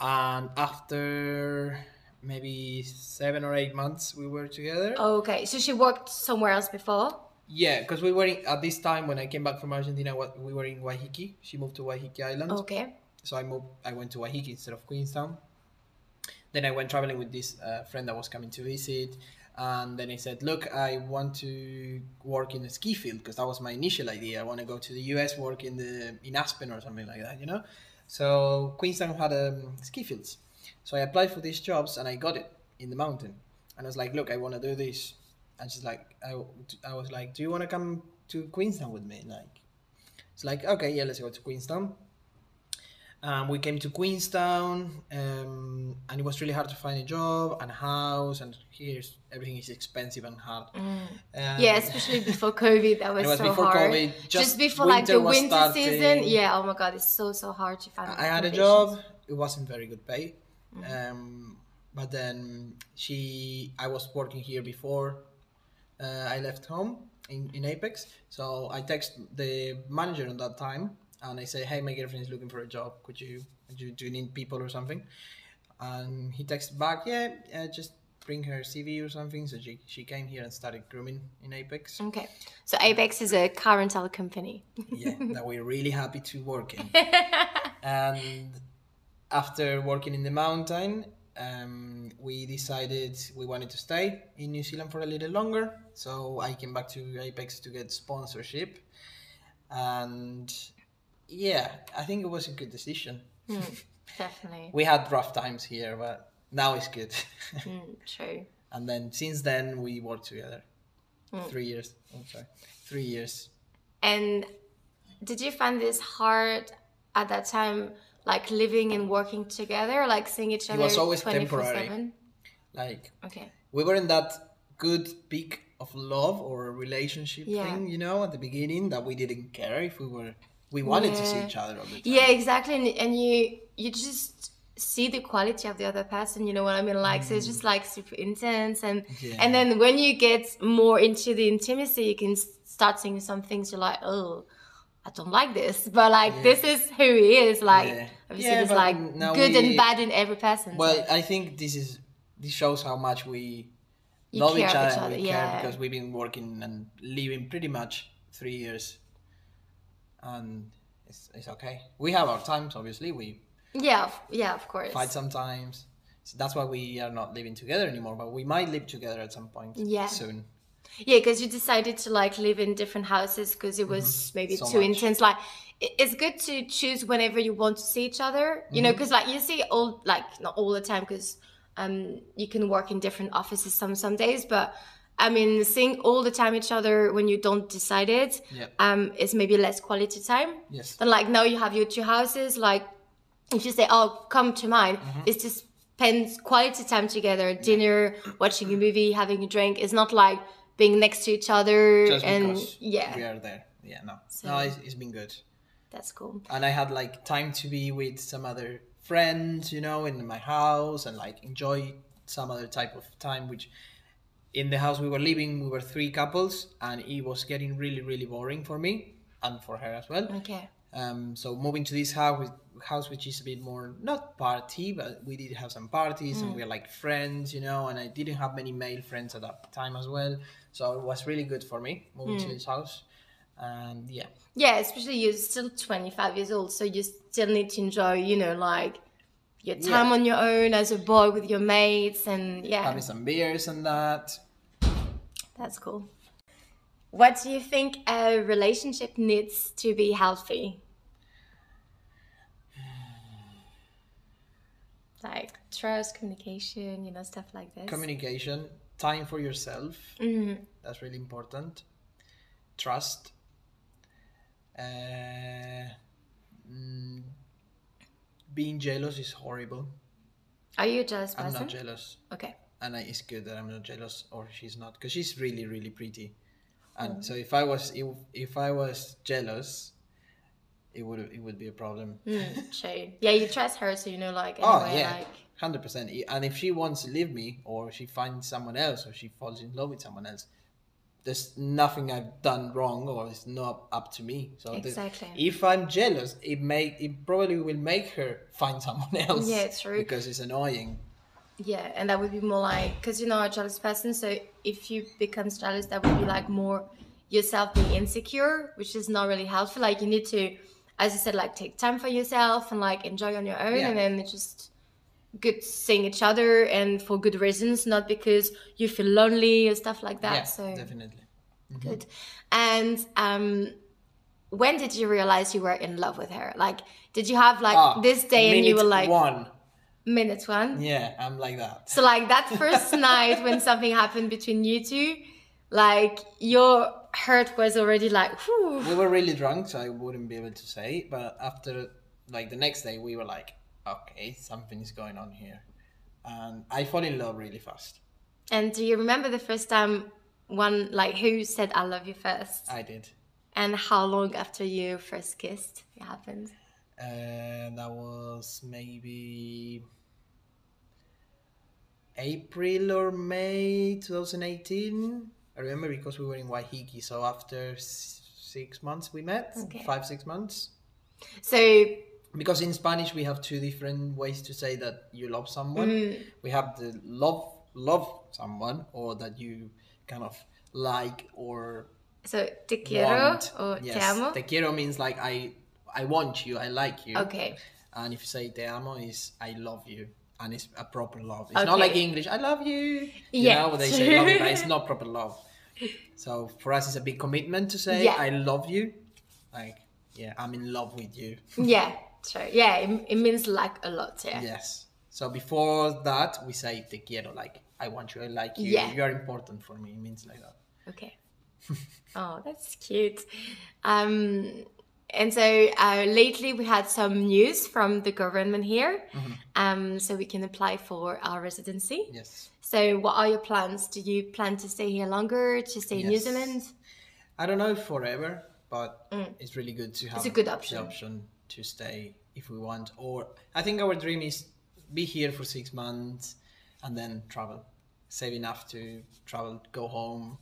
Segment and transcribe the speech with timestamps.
[0.00, 1.78] And after
[2.22, 4.94] maybe seven or eight months, we were together.
[4.98, 7.18] Okay, so she worked somewhere else before.
[7.48, 10.14] Yeah, because we were in, at this time when I came back from Argentina.
[10.14, 11.34] We were in Waiheke.
[11.40, 12.52] She moved to Waiheke Island.
[12.52, 12.94] Okay.
[13.22, 13.66] so I moved.
[13.84, 15.36] I went to Waiheke instead of Queenstown.
[16.52, 19.16] Then I went traveling with this uh, friend that was coming to visit,
[19.56, 23.46] and then I said, "Look, I want to work in a ski field because that
[23.46, 24.40] was my initial idea.
[24.40, 27.22] I want to go to the US, work in the in Aspen or something like
[27.22, 27.62] that, you know."
[28.08, 30.38] So Queenstown had um, ski fields,
[30.84, 32.50] so I applied for these jobs and I got it.
[32.80, 33.34] in the mountain.
[33.76, 35.14] And I was like, look, I want to do this.
[35.60, 36.32] And she's like, I,
[36.88, 39.24] I was like, do you want to come to Queenstown with me?
[39.26, 39.60] Like,
[40.34, 41.94] it's like, okay, yeah, let's go to Queenstown.
[43.20, 47.58] Um, we came to Queenstown, um, and it was really hard to find a job
[47.60, 48.40] and a house.
[48.40, 50.68] And here's everything is expensive and hard.
[50.74, 53.90] Um, yeah, especially before COVID, that was, it was so before hard.
[53.90, 55.84] COVID, just, just before like the winter starting.
[55.84, 56.22] season.
[56.24, 56.56] Yeah.
[56.56, 58.10] Oh my god, it's so so hard to find.
[58.10, 59.00] I had a job.
[59.26, 60.36] It wasn't very good pay.
[60.76, 61.10] Mm-hmm.
[61.10, 61.56] Um,
[61.94, 65.24] but then she, I was working here before
[66.00, 68.06] uh, I left home in, in Apex.
[68.30, 72.30] So I text the manager at that time and I say, hey, my girlfriend is
[72.30, 72.94] looking for a job.
[73.02, 75.02] Could you, could you do you need people or something?
[75.80, 77.92] And he texted back, yeah, uh, just
[78.28, 79.46] bring her CV or something.
[79.46, 82.00] So she, she came here and started grooming in Apex.
[82.00, 82.28] Okay,
[82.64, 84.64] so Apex is a car rental company.
[84.92, 86.88] yeah, that we're really happy to work in.
[87.82, 88.50] and
[89.30, 91.06] after working in the mountain,
[91.38, 95.72] um, we decided we wanted to stay in New Zealand for a little longer.
[95.94, 98.78] So I came back to Apex to get sponsorship.
[99.70, 100.52] And
[101.28, 103.20] yeah, I think it was a good decision.
[104.18, 104.70] Definitely.
[104.72, 107.14] We had rough times here, but now it's good.
[107.64, 108.46] Mm, true.
[108.72, 110.62] and then since then, we worked together.
[111.50, 111.94] Three years.
[112.14, 112.44] Oh, sorry.
[112.86, 113.50] Three years.
[114.02, 114.46] And
[115.22, 116.72] did you find this hard
[117.14, 117.92] at that time,
[118.24, 120.80] like living and working together, like seeing each other?
[120.80, 121.32] It was always 24/7?
[121.32, 122.12] temporary.
[122.74, 123.50] Like Okay.
[123.72, 124.32] we were in that
[124.78, 127.64] good peak of love or relationship Yeah.
[127.64, 130.34] thing, you know, at the beginning that we didn't care if we were
[130.70, 132.02] we wanted to see each other all the time.
[132.04, 132.74] Yeah, exactly.
[132.74, 136.46] And, and you you just see the quality of the other person.
[136.46, 137.00] You know what I mean?
[137.00, 139.22] Like, so it's just like super intense, and Mm.
[139.22, 139.42] Yeah.
[139.42, 143.72] and then when you get more into the intimacy, you can start seeing some things.
[143.72, 144.44] You're like, oh.
[145.06, 146.42] I don't like this, but like Yeah.
[146.42, 147.62] this is who he is.
[147.62, 148.08] Like Yeah.
[148.30, 148.96] obviously, Yeah, there's like
[149.40, 150.72] good and bad in every person.
[150.72, 151.98] so Well, I think this is
[152.38, 153.70] this shows how much we
[154.32, 155.50] You love each other, each and other, we yeah.
[155.50, 158.98] care because we've been working and living pretty much three years,
[160.22, 160.70] and
[161.06, 161.80] it's, it's okay.
[161.98, 163.12] We have our times, obviously.
[163.12, 163.40] We
[163.74, 164.92] yeah, yeah, of course.
[164.92, 165.86] fight sometimes.
[166.24, 168.16] So that's why we are not living together anymore.
[168.16, 170.06] But we might live together at some point Yeah.
[170.06, 170.44] soon.
[171.06, 174.64] Yeah, because you decided to like live in different houses because it was maybe Mm-hmm.
[174.64, 174.86] So too much.
[174.96, 175.20] intense.
[175.20, 175.36] Like,
[175.80, 178.64] it's good to choose whenever you want to see each other.
[178.72, 178.82] You Mm-hmm.
[178.82, 181.36] know, because like you see all like not all the time because
[181.76, 184.74] um you can work in different offices some some days, but
[185.18, 188.66] I mean seeing all the time each other when you don't decide it Yeah.
[188.78, 190.50] um is maybe less quality time.
[190.70, 190.96] Yes.
[190.96, 192.56] Then like now you have your two houses.
[192.56, 192.84] Like
[193.56, 195.20] if you say, "Oh, come to mine," Mm-hmm.
[195.26, 195.64] it's just
[195.96, 199.78] spend quality time together, dinner, watching a movie, having a drink.
[199.82, 200.38] It's not like
[200.76, 203.64] being next to each other Just and yeah, we are there.
[203.82, 205.32] Yeah, no, So- no, it's, it's been good.
[205.90, 206.34] that's cool.
[206.50, 210.38] and I had like time to be with some other friends, you know, in my
[210.38, 211.94] house and like enjoy
[212.26, 213.48] some other type of time.
[213.48, 213.64] Which
[214.54, 218.00] in the house we were living, we were three couples, and it was getting really,
[218.00, 220.28] really boring for me and for her as well.
[220.36, 220.68] Okay.
[220.92, 222.48] Um, so moving to this house,
[222.82, 226.54] house which is a bit more not party, but we did have some parties and
[226.54, 227.88] we were like friends, you know.
[227.88, 230.38] And I didn't have many male friends at that time as well,
[230.72, 233.02] so it was really good for me moving to this house.
[233.60, 238.14] And yeah, Yeah, especially you're still 25 years old, so you still need to enjoy,
[238.14, 238.96] you know, like
[239.62, 240.12] your time Yeah.
[240.12, 243.84] on your own as a boy with your mates, and yeah, having some beers and
[243.86, 244.38] that.
[245.58, 246.08] that's cool.
[247.10, 250.80] What do you think a relationship needs to be healthy?
[255.22, 257.86] Like trust, communication, you know, stuff like this.
[257.88, 258.68] communication
[258.98, 260.58] time for yourself Mhm.
[260.82, 261.84] that's really important
[262.76, 263.32] trust
[264.78, 265.88] uh,
[266.70, 267.22] mm,
[268.58, 269.82] being jealous is horrible
[270.78, 271.60] Are you a jealous i'm person?
[271.60, 272.02] not jealous
[272.34, 272.52] Okay.
[272.82, 275.90] and I, it's good that i'm not jealous or she's not because she's really really
[276.00, 276.26] pretty
[277.02, 277.22] and Oh.
[277.28, 278.06] so if i was if,
[278.46, 279.92] if i was jealous
[280.98, 283.14] it would it would be a problem Mm.
[283.20, 286.06] Yeah, you trust her, so you know, like, Oh anyway, yeah, like, hundred percent.
[286.34, 289.58] And if she wants to leave me, or she finds someone else, or she falls
[289.62, 290.46] in love with someone else,
[291.24, 294.52] there's nothing I've done wrong, or it's not up to me.
[294.58, 299.48] So the- if I'm jealous, it may it probably will make her find someone else.
[299.48, 299.98] Yeah, it's true.
[299.98, 300.98] Because it's annoying.
[301.58, 304.14] Yeah, and that would be more like because you're not a jealous person.
[304.14, 306.84] So if you become jealous, that would be like more
[307.30, 309.82] yourself being insecure, which is not really helpful.
[309.82, 310.56] Like you need to,
[310.98, 313.88] as I said, like take time for yourself and like enjoy on your own, Yeah.
[313.88, 314.70] and then it's just
[315.40, 320.02] good seeing each other and for good reasons, not because you feel lonely or stuff
[320.02, 320.34] like that.
[320.34, 321.22] yeah, so definitely.
[321.80, 322.06] good.
[322.50, 323.68] And um,
[324.50, 326.52] when did you realize you were in love with her?
[326.56, 326.80] Like,
[327.12, 329.46] did you have like Ah, this day and you were like one.
[330.06, 330.80] minute one.
[330.80, 331.90] Yeah, I'm like that.
[331.90, 335.16] So like that first night when something happened between you two,
[335.70, 338.78] like your heart was already like, whew.
[338.88, 341.06] We were really drunk, so I wouldn't be able to say.
[341.10, 341.88] But after,
[342.30, 343.52] like the next day, we were like,
[344.02, 345.60] okay, something is going on here,
[346.24, 348.00] and I fall in love really fast.
[348.50, 350.10] And do you remember the first time
[350.46, 352.70] one like who said I love you first?
[352.70, 353.08] I did.
[353.54, 356.50] And how long after you first kissed it happened?
[356.98, 359.82] And that was maybe
[362.16, 365.30] April or May 2018.
[365.56, 367.02] I remember because we were in Waiheke.
[367.02, 369.82] So after six months we met, Okay.
[369.84, 370.70] five six months.
[371.42, 371.58] So
[372.36, 375.88] Because in Spanish we have two different ways to say that you love someone.
[375.88, 376.22] Mm.
[376.42, 379.70] We have the love love someone or that you
[380.06, 380.36] kind of
[380.72, 381.86] like or
[382.24, 383.52] so te quiero want.
[383.58, 383.94] or yes.
[383.94, 384.32] te amo.
[384.32, 385.52] Te quiero means like I
[385.94, 387.16] I want you, I like you.
[387.18, 387.56] Okay.
[387.94, 390.08] And if you say te amo is I love you.
[390.40, 391.50] And it's a proper love.
[391.50, 393.10] It's not like English, I love you.
[393.32, 393.62] You Yeah.
[393.62, 395.36] know, they say love you, but it's not proper love.
[396.14, 398.14] So for us it's a big commitment to say Yeah.
[398.18, 398.92] I love you.
[399.52, 399.78] Like,
[400.14, 401.38] yeah, I'm in love with you.
[401.56, 401.92] Yeah,
[402.30, 402.46] sure.
[402.52, 404.22] Yeah, it, it means like a lot.
[404.24, 404.40] Yeah.
[404.42, 404.86] Yes.
[405.10, 408.70] So before that we say te quiero, like I want you, I like you.
[408.72, 408.92] Yeah.
[408.92, 409.90] You are important for me.
[409.90, 410.56] It means like that.
[410.88, 411.16] Okay.
[412.16, 413.20] oh, that's cute.
[413.84, 414.64] Um,
[415.10, 419.32] and so uh, lately we had some news from the government here, Mm-hmm.
[419.56, 422.06] um, so we can apply for our residency.
[422.12, 422.50] Yes.
[422.60, 423.86] So, what are your plans?
[423.88, 425.62] Do you plan to stay here longer?
[425.62, 426.62] To stay in New Zealand?
[427.38, 429.10] I don't know if forever, but
[429.40, 430.76] it's really good to have it's a good option.
[430.76, 432.92] the option to stay if we want.
[432.96, 434.46] Or I think our dream is
[434.94, 436.36] be here for six months
[436.82, 437.64] and then travel,
[438.08, 440.38] save enough to travel, go home,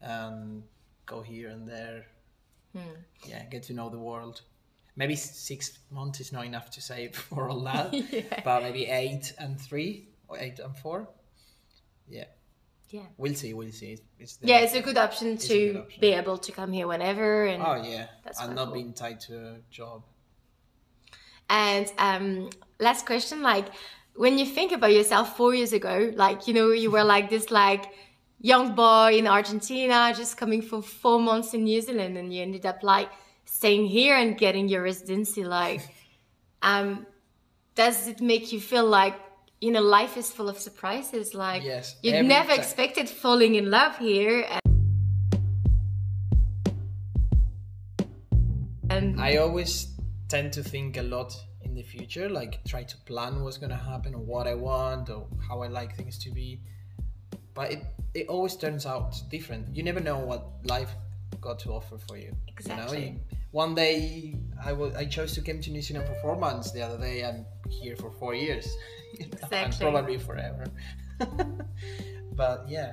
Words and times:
and 0.00 0.62
go 1.06 1.22
here 1.22 1.48
and 1.48 1.66
there. 1.68 2.06
Hmm. 2.76 2.94
Yeah, 3.26 3.44
get 3.46 3.62
to 3.64 3.74
know 3.74 3.88
the 3.90 3.98
world. 3.98 4.42
Maybe 4.96 5.16
six 5.16 5.78
months 5.90 6.20
is 6.20 6.32
not 6.32 6.44
enough 6.44 6.70
to 6.70 6.80
save 6.82 7.14
for 7.30 7.48
all 7.48 7.60
that, 7.64 7.92
Yeah. 8.12 8.42
but 8.44 8.62
maybe 8.62 8.86
eight 8.86 9.32
and 9.38 9.60
three 9.60 10.08
or 10.28 10.38
eight 10.38 10.58
and 10.58 10.76
four. 10.76 11.08
Yeah, 12.08 12.24
Yeah. 12.90 13.06
we'll 13.16 13.34
see. 13.34 13.54
We'll 13.54 13.72
see. 13.72 13.98
It's, 14.18 14.38
Yeah, 14.42 14.58
it's 14.58 14.74
a 14.74 14.82
good 14.82 14.98
option 14.98 15.38
to 15.38 15.48
good 15.72 15.76
option. 15.76 16.00
be 16.00 16.08
able 16.12 16.36
to 16.38 16.52
come 16.52 16.72
here 16.72 16.86
whenever. 16.86 17.46
And 17.46 17.62
Oh 17.62 17.76
yeah, 17.82 18.06
That's 18.24 18.40
and 18.40 18.54
not 18.54 18.66
cool. 18.66 18.74
being 18.74 18.92
tied 18.92 19.20
to 19.20 19.34
a 19.36 19.56
job. 19.70 20.02
And 21.48 21.92
um, 21.98 22.50
last 22.80 23.06
question, 23.06 23.42
like 23.42 23.66
when 24.14 24.38
you 24.38 24.46
think 24.46 24.72
about 24.72 24.92
yourself 24.92 25.36
four 25.36 25.54
years 25.54 25.72
ago, 25.72 26.12
like 26.16 26.46
you 26.48 26.54
know, 26.54 26.70
you 26.70 26.90
were 26.90 27.04
like 27.04 27.30
this 27.30 27.50
like 27.50 27.86
young 28.40 28.74
boy 28.74 29.16
in 29.16 29.26
Argentina, 29.26 30.12
just 30.16 30.36
coming 30.36 30.62
for 30.62 30.82
four 30.82 31.20
months 31.20 31.54
in 31.54 31.64
New 31.64 31.80
Zealand, 31.80 32.16
and 32.16 32.32
you 32.34 32.42
ended 32.42 32.66
up 32.66 32.82
like 32.82 33.08
staying 33.44 33.86
here 33.86 34.16
and 34.16 34.36
getting 34.38 34.68
your 34.68 34.82
residency. 34.82 35.44
Like, 35.44 35.80
um, 36.62 37.06
does 37.74 38.08
it 38.08 38.20
make 38.20 38.52
you 38.52 38.60
feel 38.60 38.86
like 38.86 39.14
you 39.60 39.70
know 39.70 39.80
life 39.82 40.16
is 40.16 40.30
full 40.30 40.48
of 40.48 40.58
surprises? 40.58 41.34
Like, 41.34 41.62
Yes, 41.62 41.96
you'd 42.02 42.24
never 42.24 42.50
time. 42.50 42.58
expected 42.58 43.08
falling 43.08 43.54
in 43.54 43.70
love 43.70 43.96
here. 43.98 44.46
And, 44.48 44.60
and 48.90 49.20
I 49.20 49.36
always 49.36 49.91
tend 50.32 50.50
to 50.50 50.62
think 50.62 50.96
a 50.96 51.02
lot 51.02 51.30
in 51.60 51.74
the 51.74 51.82
future, 51.82 52.26
like 52.40 52.64
try 52.64 52.82
to 52.82 52.96
plan 53.04 53.42
what's 53.42 53.58
gonna 53.58 53.82
happen 53.92 54.14
or 54.14 54.22
what 54.34 54.46
I 54.46 54.54
want 54.54 55.10
or 55.10 55.26
how 55.48 55.56
I 55.62 55.68
like 55.68 55.94
things 55.94 56.18
to 56.24 56.30
be. 56.30 56.60
But 57.54 57.66
it 57.74 57.80
it 58.14 58.26
always 58.28 58.56
turns 58.56 58.86
out 58.86 59.10
different. 59.30 59.62
You 59.76 59.82
never 59.82 60.00
know 60.00 60.18
what 60.30 60.42
life 60.64 60.92
got 61.40 61.58
to 61.64 61.68
offer 61.78 61.98
for 62.08 62.16
you. 62.16 62.32
Exactly. 62.48 62.98
You 62.98 63.06
know, 63.06 63.12
You- 63.12 63.36
one 63.62 63.74
day 63.74 64.34
I 64.68 64.72
wa- 64.72 64.96
I 65.02 65.04
chose 65.16 65.34
to 65.34 65.42
come 65.42 65.60
to 65.60 65.70
New 65.70 65.82
Zealand 65.82 66.06
for 66.08 66.16
four 66.24 66.36
months. 66.46 66.72
The 66.72 66.80
other 66.86 66.98
day 67.08 67.16
I'm 67.28 67.44
here 67.80 67.96
for 67.96 68.10
four 68.20 68.34
years. 68.34 68.66
Know, 69.20 69.58
and 69.58 69.76
probably 69.78 70.16
forever. 70.28 70.64
but 72.40 72.58
yeah, 72.66 72.92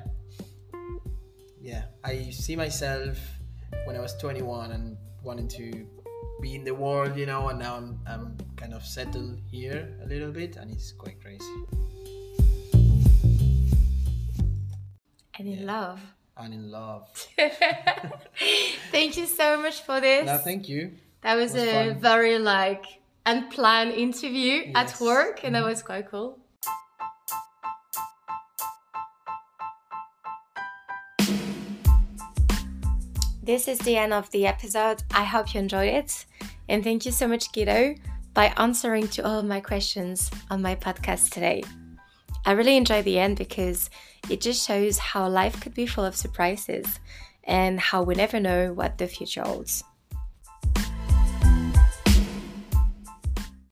yeah, 1.62 1.84
I 2.04 2.30
see 2.32 2.56
myself 2.58 3.18
when 3.86 3.96
I 3.96 4.02
was 4.02 4.14
21 4.18 4.72
and 4.72 4.98
wanting 5.24 5.48
to 5.60 5.88
be 6.42 6.56
in 6.56 6.64
the 6.64 6.74
world, 6.74 7.16
you 7.18 7.26
know, 7.26 7.50
and 7.50 7.60
now 7.60 7.76
I'm, 7.78 8.00
I'm 8.08 8.38
kind 8.56 8.74
of 8.74 8.84
settled 8.86 9.40
here 9.52 9.94
a 10.04 10.08
little 10.08 10.32
bit, 10.32 10.56
and 10.58 10.72
it's 10.72 10.92
quite 10.92 11.22
crazy. 11.22 11.46
and 15.38 15.48
in 15.48 15.66
love. 15.66 16.00
And 16.38 16.54
in 16.54 16.72
love. 16.72 17.08
Thank 18.92 19.18
you 19.18 19.26
so 19.26 19.62
much 19.62 19.82
for 19.82 20.00
this. 20.02 20.26
No, 20.26 20.38
thank 20.38 20.68
you. 20.70 20.92
that 21.22 21.36
was, 21.36 21.54
was 21.54 21.64
a 21.64 21.90
fun. 21.92 22.00
very 22.00 22.38
like 22.40 22.86
unplanned 23.26 23.94
interview 23.94 24.72
at 24.76 24.88
Yes. 24.88 24.94
Mm-hmm. 24.96 25.06
work, 25.06 25.44
and 25.44 25.56
that 25.56 25.64
was 25.64 25.82
quite 25.84 26.10
cool. 26.10 26.40
This 33.50 33.68
is 33.68 33.80
the 33.80 33.98
end 33.98 34.14
of 34.14 34.30
the 34.30 34.46
episode. 34.46 35.02
I 35.10 35.24
hope 35.24 35.56
you 35.56 35.60
enjoyed 35.60 35.92
it. 35.92 36.28
And 36.68 36.84
thank 36.84 37.04
you 37.04 37.12
so 37.12 37.28
much, 37.28 37.52
Guido, 37.52 37.96
by 38.36 38.54
answering 38.58 39.08
to 39.08 39.26
all 39.26 39.40
of 39.40 39.46
my 39.46 39.60
questions 39.60 40.30
on 40.52 40.62
my 40.62 40.76
podcast 40.76 41.32
today. 41.32 41.64
I 42.46 42.52
really 42.52 42.78
enjoy 42.78 43.02
the 43.02 43.18
end 43.18 43.40
because 43.40 43.90
it 44.30 44.40
just 44.40 44.68
shows 44.68 45.00
how 45.00 45.28
life 45.28 45.60
could 45.62 45.74
be 45.74 45.88
full 45.88 46.06
of 46.06 46.16
surprises 46.16 47.00
and 47.44 47.80
how 47.80 48.04
we 48.04 48.14
never 48.14 48.40
know 48.40 48.72
what 48.72 49.00
the 49.00 49.08
future 49.08 49.42
holds. 49.42 49.84